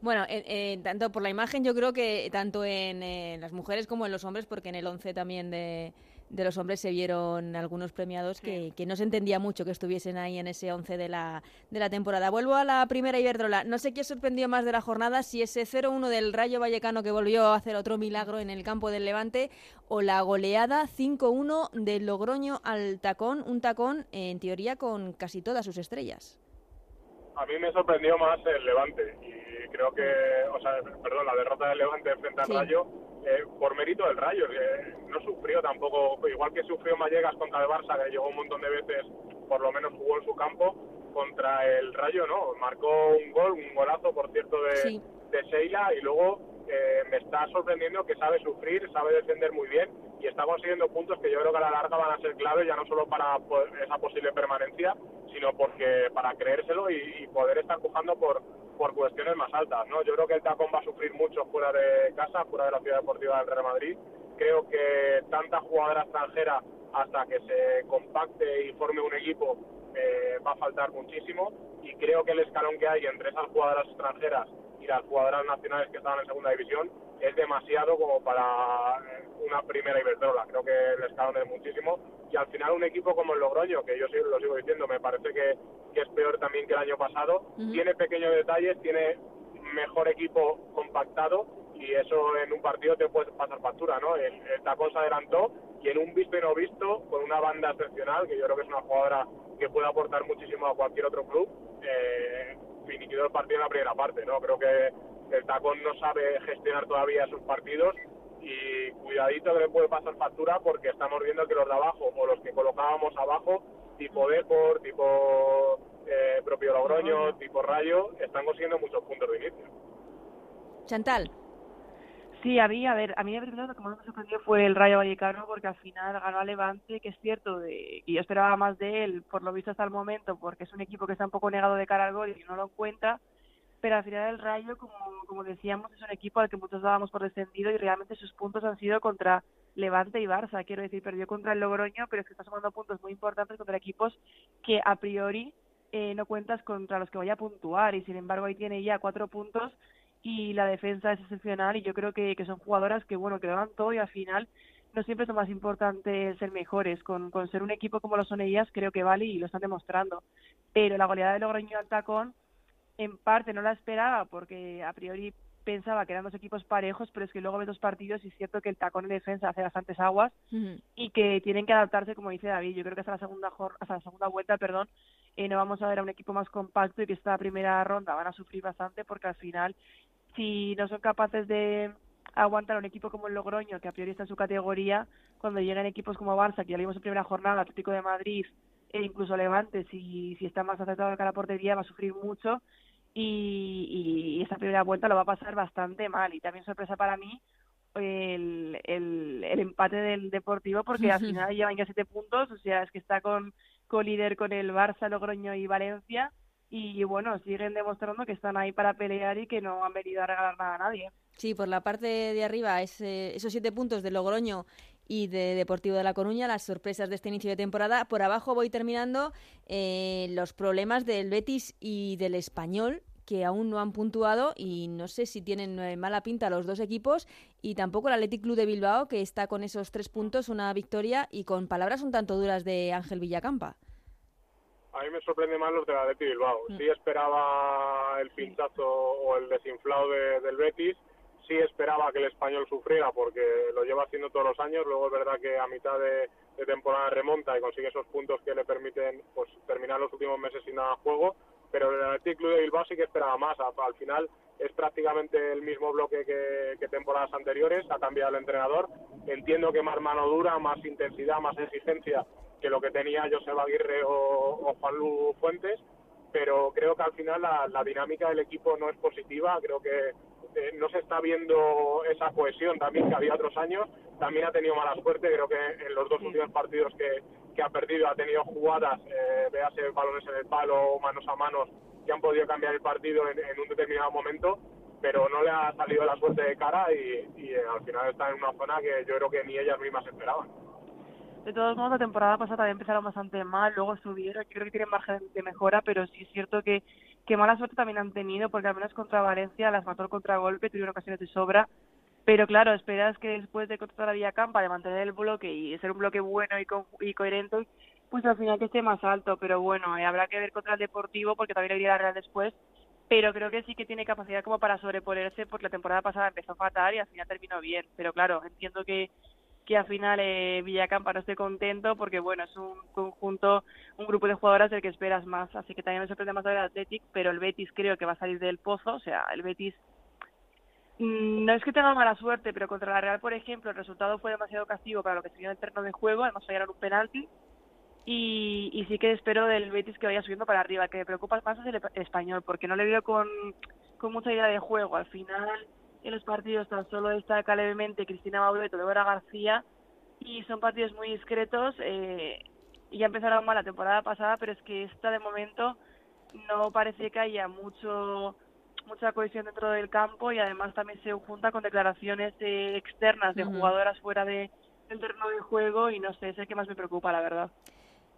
[0.00, 3.86] Bueno, en- en- tanto por la imagen, yo creo que tanto en, eh, las mujeres
[3.86, 5.92] como en los hombres, porque en el 11 también de,
[6.30, 10.16] de los hombres se vieron algunos premiados que, que no se entendía mucho que estuviesen
[10.16, 12.30] ahí en ese 11 de la, de la temporada.
[12.30, 13.64] Vuelvo a la primera Iberdrola.
[13.64, 17.02] No sé qué os sorprendió más de la jornada, si ese 0-1 del Rayo Vallecano
[17.02, 19.50] que volvió a hacer otro milagro en el campo del Levante
[19.88, 25.66] o la goleada 5-1 del Logroño al Tacón, un Tacón en teoría con casi todas
[25.66, 26.38] sus estrellas.
[27.36, 29.41] A mí me sorprendió más el Levante y
[29.72, 30.02] creo que,
[30.52, 32.52] o sea, perdón, la derrota del Levante frente al Sí.
[32.52, 32.86] Rayo
[33.24, 37.68] eh, por mérito del Rayo, que no sufrió tampoco, igual que sufrió Mallegas contra el
[37.68, 39.06] Barça, que llegó un montón de veces,
[39.48, 40.74] por lo menos jugó en su campo,
[41.14, 45.02] contra el Rayo no, marcó un gol, un golazo, por cierto, de, Sí.
[45.30, 49.90] de Sheila y luego eh, me está sorprendiendo que sabe sufrir, sabe defender muy bien
[50.20, 52.66] y está consiguiendo puntos que yo creo que a la larga van a ser clave
[52.66, 54.94] ya no solo para po- esa posible permanencia,
[55.32, 58.40] sino porque para creérselo y, y poder estar empujando por,
[58.82, 59.86] por cuestiones más altas.
[59.86, 60.02] ¿no?
[60.02, 62.80] Yo creo que el Tacón va a sufrir mucho fuera de casa, fuera de la
[62.80, 63.96] ciudad deportiva del Real Madrid.
[64.36, 66.60] Creo que tanta jugadora extranjera
[66.92, 69.56] hasta que se compacte y forme un equipo
[69.94, 71.52] eh, va a faltar muchísimo
[71.84, 74.48] y creo que el escalón que hay entre esas jugadoras extranjeras
[74.80, 76.90] y las jugadoras nacionales que estaban en segunda división
[77.22, 80.44] es demasiado como para eh, una primera Iberdrola.
[80.48, 81.98] Creo que el escalón es muchísimo
[82.32, 84.98] y al final un equipo como el Logroño, que yo sí lo sigo diciendo, me
[84.98, 85.56] parece que,
[85.94, 89.18] que es peor también que el año pasado, tiene pequeños detalles, tiene
[89.74, 94.16] mejor equipo compactado y eso en un partido te puede pasar factura, ¿no?
[94.16, 97.70] El, el Tacón se adelantó y en un visto y no visto, con una banda
[97.70, 99.26] excepcional, que yo creo que es una jugadora
[99.58, 101.48] que puede aportar muchísimo a cualquier otro club,
[101.82, 102.56] eh,
[102.86, 104.40] finiquitó el partido en la primera parte, ¿no?
[104.40, 104.92] Creo que
[105.32, 107.94] el Tacón no sabe gestionar todavía sus partidos
[108.40, 112.26] y cuidadito que le puede pasar factura porque estamos viendo que los de abajo o
[112.26, 113.62] los que colocábamos abajo,
[113.98, 119.66] tipo Depor, tipo eh, propio Logroño, tipo Rayo, están consiguiendo muchos puntos de inicio.
[120.86, 121.30] Chantal.
[122.42, 124.96] Sí, a mí, a ver, a mí lo que más me sorprendió fue el Rayo
[124.96, 128.76] Vallecano porque al final ganó a Levante, que es cierto, de, y yo esperaba más
[128.78, 131.30] de él, por lo visto hasta el momento, porque es un equipo que está un
[131.30, 133.20] poco negado de cara al gol y no lo encuentra,
[133.82, 134.94] pero al final el Rayo, como,
[135.26, 138.64] como decíamos, es un equipo al que muchos dábamos por descendido y realmente sus puntos
[138.64, 139.42] han sido contra
[139.74, 143.02] Levante y Barça, quiero decir, perdió contra el Logroño, pero es que está sumando puntos
[143.02, 144.16] muy importantes contra equipos
[144.62, 145.52] que a priori
[145.90, 147.94] eh, no cuentas contra los que vaya a puntuar.
[147.94, 149.72] Y sin embargo ahí tiene ya cuatro puntos
[150.22, 151.76] y la defensa es excepcional.
[151.76, 154.46] Y yo creo que, son jugadoras que bueno que lo dan todo y al final
[154.94, 157.02] no siempre es lo más importante ser mejores.
[157.02, 159.60] Con, con ser un equipo como lo son ellas creo que vale y lo están
[159.60, 160.22] demostrando.
[160.72, 162.34] Pero la goleada de Logroño al tacón
[162.98, 165.32] en parte no la esperaba porque a priori
[165.64, 168.36] pensaba que eran dos equipos parejos pero es que luego ves dos partidos y es
[168.36, 170.32] cierto que el tacón en defensa hace bastantes aguas
[170.96, 173.94] y que tienen que adaptarse como dice David yo creo que hasta la segunda hasta
[173.94, 174.88] la segunda vuelta perdón
[175.36, 178.14] eh, no vamos a ver a un equipo más compacto y que esta primera ronda
[178.14, 179.74] van a sufrir bastante porque al final
[180.36, 181.92] si no son capaces de
[182.34, 185.06] aguantar a un equipo como el Logroño que a priori está en su categoría
[185.38, 188.46] cuando lleguen equipos como Barça que ya lo vimos en primera jornada Atlético de Madrid
[188.92, 192.14] e incluso Levante si, si está más acertado cara a la portería va a sufrir
[192.14, 192.62] mucho
[193.14, 197.16] y, y esta primera vuelta lo va a pasar bastante mal y también sorpresa para
[197.16, 197.40] mí
[197.94, 202.82] el, el, el empate del Deportivo porque al final llevan ya siete puntos, o sea,
[202.82, 203.52] es que está con
[204.04, 206.32] líder con el Barça, Logroño y Valencia
[206.70, 210.26] y bueno, siguen demostrando que están ahí para pelear y que no han venido a
[210.26, 211.10] regalar nada a nadie.
[211.36, 214.64] Sí, por la parte de arriba, ese- esos siete puntos de Logroño
[215.08, 218.04] y de Deportivo de La Coruña, las sorpresas de este inicio de temporada.
[218.06, 219.32] Por abajo voy terminando
[219.66, 225.06] eh, los problemas del Betis y del Español, que aún no han puntuado y no
[225.06, 227.28] sé si tienen eh, mala pinta los dos equipos
[227.62, 231.28] y tampoco el Athletic Club de Bilbao, que está con esos tres puntos, una victoria
[231.30, 233.76] y con palabras un tanto duras de Ángel Villacampa.
[234.92, 236.58] A mí me sorprende más los del Athletic Bilbao.
[236.76, 240.96] Sí esperaba el pinchazo o el desinflado de- del Betis,
[241.46, 243.42] sí esperaba que el español sufriera porque
[243.74, 244.84] lo lleva haciendo todos los años.
[244.86, 248.54] Luego es verdad que a mitad de, de temporada remonta y consigue esos puntos que
[248.54, 251.34] le permiten pues terminar los últimos meses sin nada juego.
[251.70, 253.58] Pero el Athletic Club de Bilbao sí que esperaba más.
[253.60, 254.28] Al final
[254.58, 257.84] es prácticamente el mismo bloque que, que temporadas anteriores.
[257.90, 258.88] Ha cambiado el entrenador.
[259.26, 262.26] Entiendo que más mano dura, más intensidad, más exigencia
[262.62, 265.80] que lo que tenía Joseba Aguirre o, o Juanlu Fuentes,
[266.32, 270.12] pero creo que al final la, la dinámica del equipo no es positiva, creo que
[270.54, 273.88] eh, no se está viendo esa cohesión también que había otros años,
[274.18, 277.22] también ha tenido mala suerte, creo que en los dos últimos partidos que,
[277.54, 281.68] que ha perdido ha tenido jugadas, eh, véase balones en el palo, manos a manos,
[282.06, 284.58] que han podido cambiar el partido en, en un determinado momento,
[285.00, 288.30] pero no le ha salido la suerte de cara y, y, eh, al final está
[288.30, 290.48] en una zona que yo creo que ni ellas mismas esperaban.
[291.44, 294.70] De todos modos, la temporada pasada también empezaron bastante mal, luego subieron, yo creo que
[294.70, 296.84] tienen margen de mejora, pero sí es cierto que,
[297.26, 300.70] que mala suerte también han tenido, porque al menos contra Valencia las mató el contragolpe,
[300.70, 301.68] tuvieron ocasiones de sobra,
[302.24, 305.92] pero claro, esperas que después de contra la Villacampa, de mantener el bloque y ser
[305.92, 307.68] un bloque bueno y, co- y coherente,
[308.08, 310.78] pues al final que esté más alto, pero bueno, eh, habrá que ver contra el
[310.80, 312.54] Deportivo, porque también iría la Real después,
[313.08, 316.54] pero creo que sí que tiene capacidad como para sobreponerse, porque la temporada pasada empezó
[316.56, 319.10] fatal y al final terminó bien, pero claro, entiendo que
[319.72, 323.64] que al final eh, Villacampa no esté contento porque bueno es un conjunto
[323.96, 325.54] un grupo de jugadoras del que esperas más.
[325.56, 328.16] Así que también me sorprende más el Athletic pero el Betis creo que va a
[328.16, 328.94] salir del pozo.
[328.96, 329.74] O sea el Betis
[330.98, 334.18] mm, no es que tenga mala suerte pero contra la Real por ejemplo el resultado
[334.18, 337.28] fue demasiado castigo para lo que sería el terreno de juego además fallaron un penalti.
[338.04, 341.40] Y, y sí que espero del Betis que vaya subiendo para arriba que me preocupa
[341.44, 343.28] más es el esp- español porque no le veo con,
[343.98, 344.96] con mucha idea de juego.
[344.96, 345.50] Al final
[346.02, 349.64] en los partidos tan solo destaca levemente Cristina Baudeto, Débora García
[350.20, 352.38] y son partidos muy discretos eh,
[352.90, 355.76] y ya empezaron mal la temporada pasada pero es que esta de momento
[356.48, 358.36] no parece que haya mucho
[358.86, 363.44] mucha cohesión dentro del campo y además también se junta con declaraciones eh, externas de
[363.44, 364.50] jugadoras fuera de,
[364.88, 367.50] del terreno de juego y no sé, es el que más me preocupa la verdad.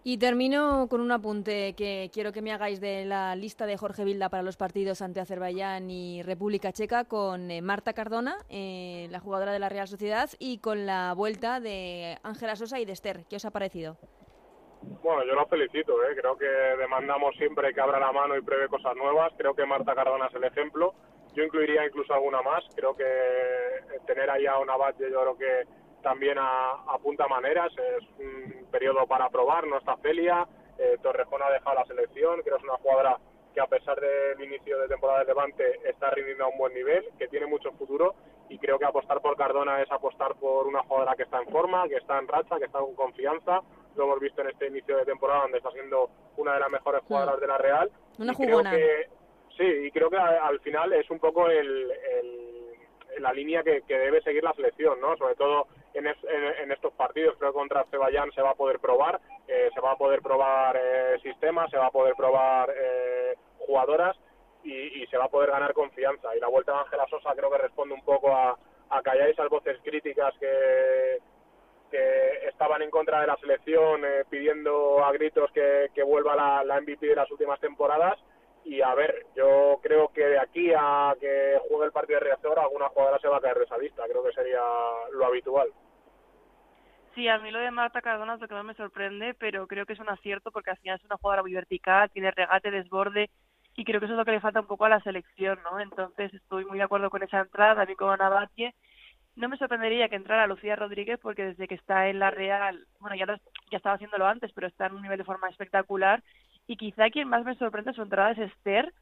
[0.07, 4.05] Y termino con un apunte que quiero que me hagáis de la lista de Jorge
[4.05, 9.19] Vilda para los partidos ante Azerbaiyán y República Checa con eh, Marta Cardona, eh, la
[9.19, 13.25] jugadora de la Real Sociedad, y con la vuelta de Ángela Sosa y de Esther.
[13.31, 13.97] ¿Qué os ha parecido?
[15.03, 16.15] Bueno, yo lo felicito, ¿eh?
[16.21, 16.45] creo que
[16.79, 19.33] demandamos siempre que abra la mano y pruebe cosas nuevas.
[19.39, 20.93] Creo que Marta Cardona es el ejemplo.
[21.33, 22.63] Yo incluiría incluso alguna más.
[22.77, 23.07] Creo que
[24.07, 27.73] tener ahí a una Batlle yo creo que también a- apunta maneras.
[27.77, 30.47] Es un periodo para probar, no está Celia.
[30.79, 32.41] Eh, Torrejón ha dejado la selección.
[32.43, 33.19] Creo que es una jugadora
[33.53, 37.09] que a pesar del inicio de temporada de Levante está rindiendo a un buen nivel,
[37.19, 38.15] que tiene mucho futuro
[38.49, 41.89] y creo que apostar por Cardona es apostar por una jugadora que está en forma,
[41.89, 43.61] que está en racha, que está con confianza.
[43.97, 47.03] Lo hemos visto en este inicio de temporada donde está siendo una de las mejores
[47.07, 47.91] jugadoras de la Real.
[48.19, 49.09] Una Y creo que-
[49.57, 53.97] sí, y creo que al final es un poco el, el- la línea que, que
[53.97, 55.17] debe seguir la selección, ¿no?
[55.17, 57.37] Sobre todo en, es- en- estos partidos.
[57.39, 60.77] Creo que contra Azerbaiyán se va a poder probar, eh, se va a poder probar
[60.77, 64.17] eh, sistemas, se va a poder probar eh, jugadoras
[64.63, 66.35] y, se va a poder ganar confianza.
[66.37, 68.59] Y la vuelta de Ángela Sosa creo que responde un poco a,
[68.91, 71.19] a callar esas voces críticas que,
[72.49, 76.35] estaban en contra de la selección eh, pidiendo a gritos que, vuelva
[76.65, 78.19] la, MVP de las últimas temporadas
[78.65, 82.59] y a ver, yo creo que de aquí a que juegue el partido de reactor
[82.59, 84.61] alguna jugadora se va a caer de esa lista, creo que sería
[85.13, 85.69] lo habitual.
[87.15, 89.87] Sí, a mí lo de Marta Cardona es lo que más me sorprende, pero creo
[89.87, 93.31] que es un acierto porque al final es una jugadora muy vertical, tiene regate, desborde
[93.77, 95.79] y creo que eso es lo que le falta un poco a la selección, ¿no?
[95.81, 98.75] Entonces estoy muy de acuerdo con esa entrada, también con Ana Batlle.
[99.37, 103.17] No me sorprendería que entrara Lucía Rodríguez porque desde que está en la Real, bueno,
[103.17, 103.37] ya, lo-
[103.71, 106.23] ya estaba haciéndolo antes, pero está en un nivel de forma espectacular
[106.67, 108.93] y quizá quien más me sorprende su entrada es Esther,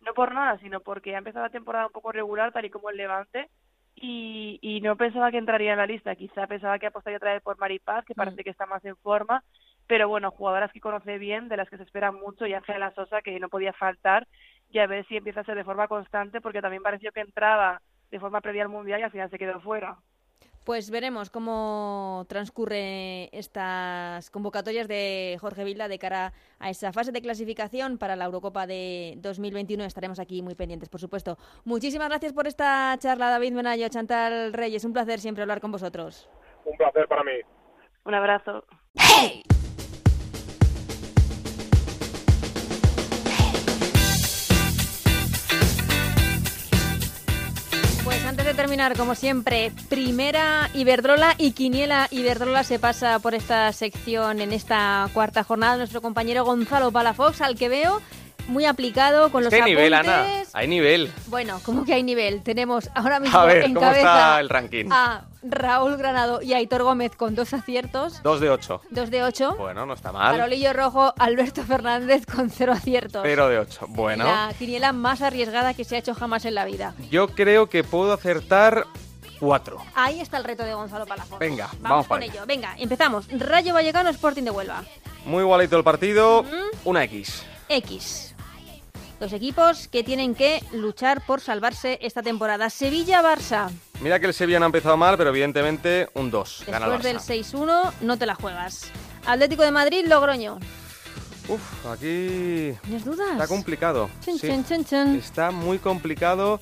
[0.00, 2.90] no por nada, sino porque ha empezado la temporada un poco regular, tal y como
[2.90, 3.50] el Levante,
[4.00, 6.14] y, y no pensaba que entraría en la lista.
[6.16, 9.42] Quizá pensaba que apostaría otra vez por Maripaz, que parece que está más en forma,
[9.86, 13.22] pero bueno, jugadoras que conoce bien, de las que se espera mucho, y Ángela Sosa,
[13.22, 14.26] que no podía faltar,
[14.70, 17.80] y a ver si empieza a ser de forma constante, porque también pareció que entraba
[18.10, 19.96] de forma previa al Mundial y al final se quedó fuera.
[20.68, 27.22] Pues veremos cómo transcurre estas convocatorias de Jorge Vilda de cara a esa fase de
[27.22, 29.82] clasificación para la Eurocopa de 2021.
[29.84, 31.38] Estaremos aquí muy pendientes, por supuesto.
[31.64, 34.84] Muchísimas gracias por esta charla, David Menayo, Chantal Reyes.
[34.84, 36.28] Un placer siempre hablar con vosotros.
[36.66, 37.40] Un placer para mí.
[38.04, 38.62] Un abrazo.
[38.92, 39.57] Pues
[48.58, 55.08] terminar, como siempre, primera Iberdrola y Quiniela Iberdrola se pasa por esta sección en esta
[55.14, 55.76] cuarta jornada.
[55.76, 58.02] Nuestro compañero Gonzalo Palafox, al que veo
[58.48, 60.26] muy aplicado con los ¿Qué nivel, Ana?
[60.52, 61.12] Hay nivel.
[61.26, 62.42] Bueno, ¿cómo que hay nivel?
[62.42, 64.86] Tenemos ahora mismo A ver, en ¿cómo cabeza está el ranking?
[64.90, 68.80] a Raúl Granado y Aitor Gómez con dos aciertos, Dos de ocho.
[68.90, 69.54] dos de ocho.
[69.56, 70.34] Bueno, no está mal.
[70.34, 73.22] Farolillo rojo, Alberto Fernández con cero aciertos.
[73.24, 73.86] Cero de ocho.
[73.88, 76.94] Bueno, La quiniela más arriesgada que se ha hecho jamás en la vida.
[77.10, 78.84] yo creo que puedo acertar
[79.38, 79.78] cuatro.
[79.94, 81.38] Ahí está el reto de Gonzalo Palafox.
[81.38, 82.42] Venga, vamos, vamos con para ello.
[82.46, 83.26] Venga, empezamos.
[83.30, 84.82] Rayo Vallecano, Sporting de Huelva.
[85.24, 86.44] Muy igualito el partido.
[86.84, 87.44] Una X.
[87.68, 88.34] X.
[89.20, 92.70] Dos equipos que tienen que luchar por salvarse esta temporada.
[92.70, 93.68] Sevilla-Barça.
[94.00, 96.64] Mira que el Sevilla no ha empezado mal, pero evidentemente un 2.
[96.68, 97.52] Gana el Después del Barça.
[97.52, 98.86] 6-1 no te la juegas.
[99.26, 100.58] Atlético de Madrid, Logroño.
[101.48, 103.30] Uf, aquí ¿Tienes dudas?
[103.32, 104.08] está complicado.
[104.20, 104.38] Sí.
[105.18, 106.60] Está muy complicado.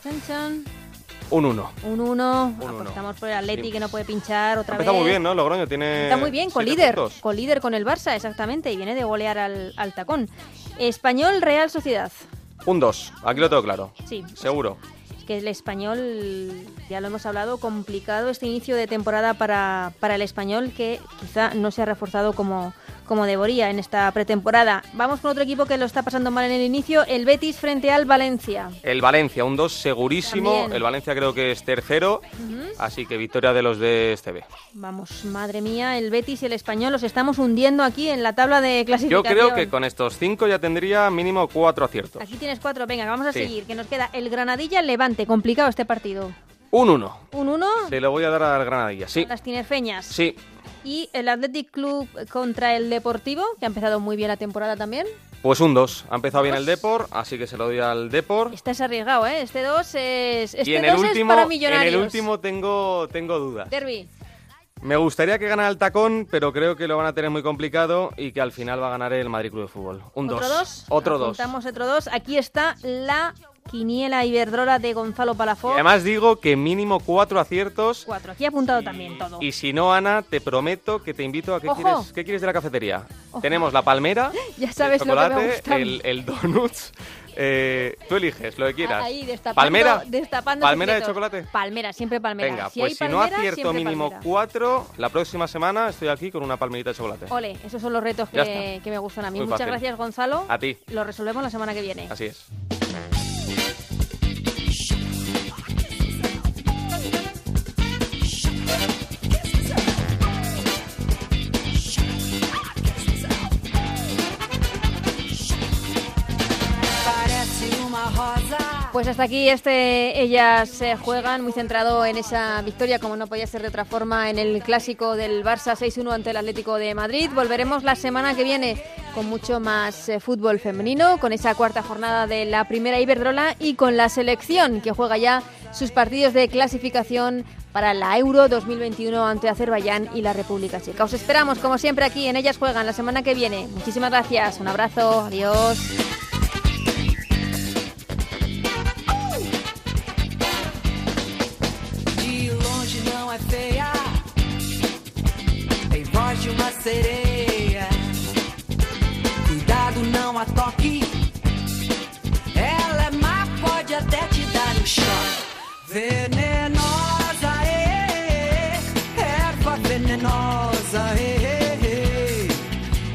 [1.29, 1.71] Un 1.
[1.83, 2.81] Un 1, Un uno.
[2.83, 3.73] apostamos por el Atleti Sí.
[3.73, 5.01] que no puede pinchar otra Está vez.
[5.01, 5.35] muy bien, ¿no?
[5.35, 6.05] Logroño tiene.
[6.05, 9.93] Está muy bien, con líder con el Barça, exactamente, y viene de golear al, al
[9.93, 10.31] tacón.
[10.79, 12.13] Español Real Sociedad.
[12.67, 13.13] Un 2.
[13.25, 13.93] Aquí lo tengo claro.
[14.05, 14.77] Sí, Seguro.
[15.17, 16.53] Es que el español,
[16.91, 21.55] ya lo hemos hablado, complicado este inicio de temporada para, para el español que quizá
[21.55, 22.75] no se ha reforzado como,
[23.07, 24.83] como debería en esta pretemporada.
[24.93, 27.91] Vamos con otro equipo que lo está pasando mal en el inicio, el Betis frente
[27.91, 28.71] al Valencia.
[28.83, 30.51] El Valencia, un 2 segurísimo.
[30.53, 30.73] También.
[30.73, 32.21] El Valencia creo que es tercero.
[32.79, 34.45] Así que victoria de los de este B.
[34.75, 38.61] Vamos, madre mía, el Betis y el español los estamos hundiendo aquí en la tabla
[38.61, 39.23] de Yo clasificación.
[39.25, 42.21] creo que con estos cinco ya tendría mínimo cuatro aciertos.
[42.23, 43.41] Aquí tienes cuatro, venga, vamos a Sí.
[43.41, 46.31] seguir, que nos queda el Granadilla, el Levante, complicado este partido.
[46.71, 47.19] Un 1.
[47.33, 49.25] Un 1, Se lo voy a dar al Granadilla, sí.
[49.27, 50.05] las tinerfeñas.
[50.07, 50.37] Sí.
[50.85, 55.07] Y el Athletic Club contra el Deportivo, que ha empezado muy bien la temporada también.
[55.43, 56.07] Pues un 2.
[56.11, 58.51] Ha empezado bien el Depor, así que se lo doy al Depor.
[58.53, 59.43] Este es arriesgado, ¿eh?
[59.43, 61.95] Este 2 es, este y en el último, para en millonarios.
[61.95, 63.71] el último tengo, tengo dudas.
[63.71, 64.09] Derby.
[64.83, 68.11] Me gustaría que ganara el tacón, pero creo que lo van a tener muy complicado
[68.17, 70.03] y que al final va a ganar el Madrid Club de Fútbol.
[70.15, 70.37] Un 2.
[70.37, 70.85] ¿Otro 2?
[70.89, 71.29] Otro 2.
[71.29, 72.09] Apuntamos otro 2.
[72.13, 73.35] Aquí está la
[73.71, 75.75] quiniela Iberdrola de Gonzalo Y Palafox.
[75.75, 78.05] además digo que mínimo cuatro aciertos.
[78.07, 78.33] Cuatro.
[78.33, 79.39] Aquí he apuntado también todo.
[79.41, 81.61] Y si no, Ana, te prometo que te invito a...
[81.61, 81.83] ¿Qué, Ojo.
[81.83, 83.07] quieres, ¿qué quieres de la cafetería?
[83.31, 83.41] Ojo.
[83.41, 85.77] Tenemos la palmera, Ya sabes el lo que me chocolate, gusta.
[85.77, 86.93] el, el donuts.
[87.37, 89.05] eh, tú eliges lo que quieras.
[89.05, 90.03] Ahí, destapando, ¿Palmera?
[90.07, 91.43] destapando ¿Palmera de chocolate?
[91.53, 92.49] Palmera, siempre palmera.
[92.51, 94.21] Venga, si pues si no acierto mínimo palmera.
[94.25, 97.27] cuatro, la próxima semana estoy aquí con una palmerita de chocolate.
[97.29, 99.39] Ole, esos son los retos que, que me gustan a mí.
[99.39, 99.71] Muy Muchas fácil.
[99.73, 100.47] gracias, Gonzalo.
[100.49, 100.79] A ti.
[100.89, 102.07] Lo resolvemos la semana que viene.
[102.11, 102.47] Así es.
[118.97, 123.47] Pues hasta aquí este ellas eh, juegan muy centrado en esa victoria como no podía
[123.47, 127.29] ser de otra forma en el clásico del Barça 6-1 ante el Atlético de Madrid.
[127.35, 128.83] Volveremos la semana que viene
[129.15, 133.75] con mucho más eh, fútbol femenino, con esa cuarta jornada de la primera Iberdrola y
[133.75, 135.43] con la selección que juega ya
[135.73, 141.05] sus partidos de clasificación para la Euro 2021 ante Azerbaiyán y la República Checa.
[141.05, 143.69] Os esperamos como siempre aquí en ellas juegan la semana que viene.
[143.75, 145.79] Muchísimas gracias, un abrazo, adiós.
[156.87, 157.89] Sereia.
[159.49, 161.03] Cuidado, não a toque.
[162.55, 165.43] Ela é má, pode até te dar um choque.
[165.89, 168.79] Venenosa, eh,
[169.17, 172.47] erva venenosa, eh,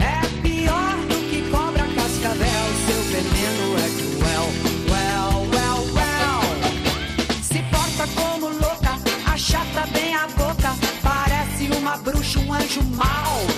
[0.02, 2.66] é pior do que cobra cascavel.
[2.86, 4.48] Seu veneno é cruel,
[4.92, 6.44] well, well, well.
[7.42, 9.00] Se porta como louca,
[9.34, 10.76] achata bem a boca.
[11.02, 13.51] Parece uma bruxa, um anjo mau.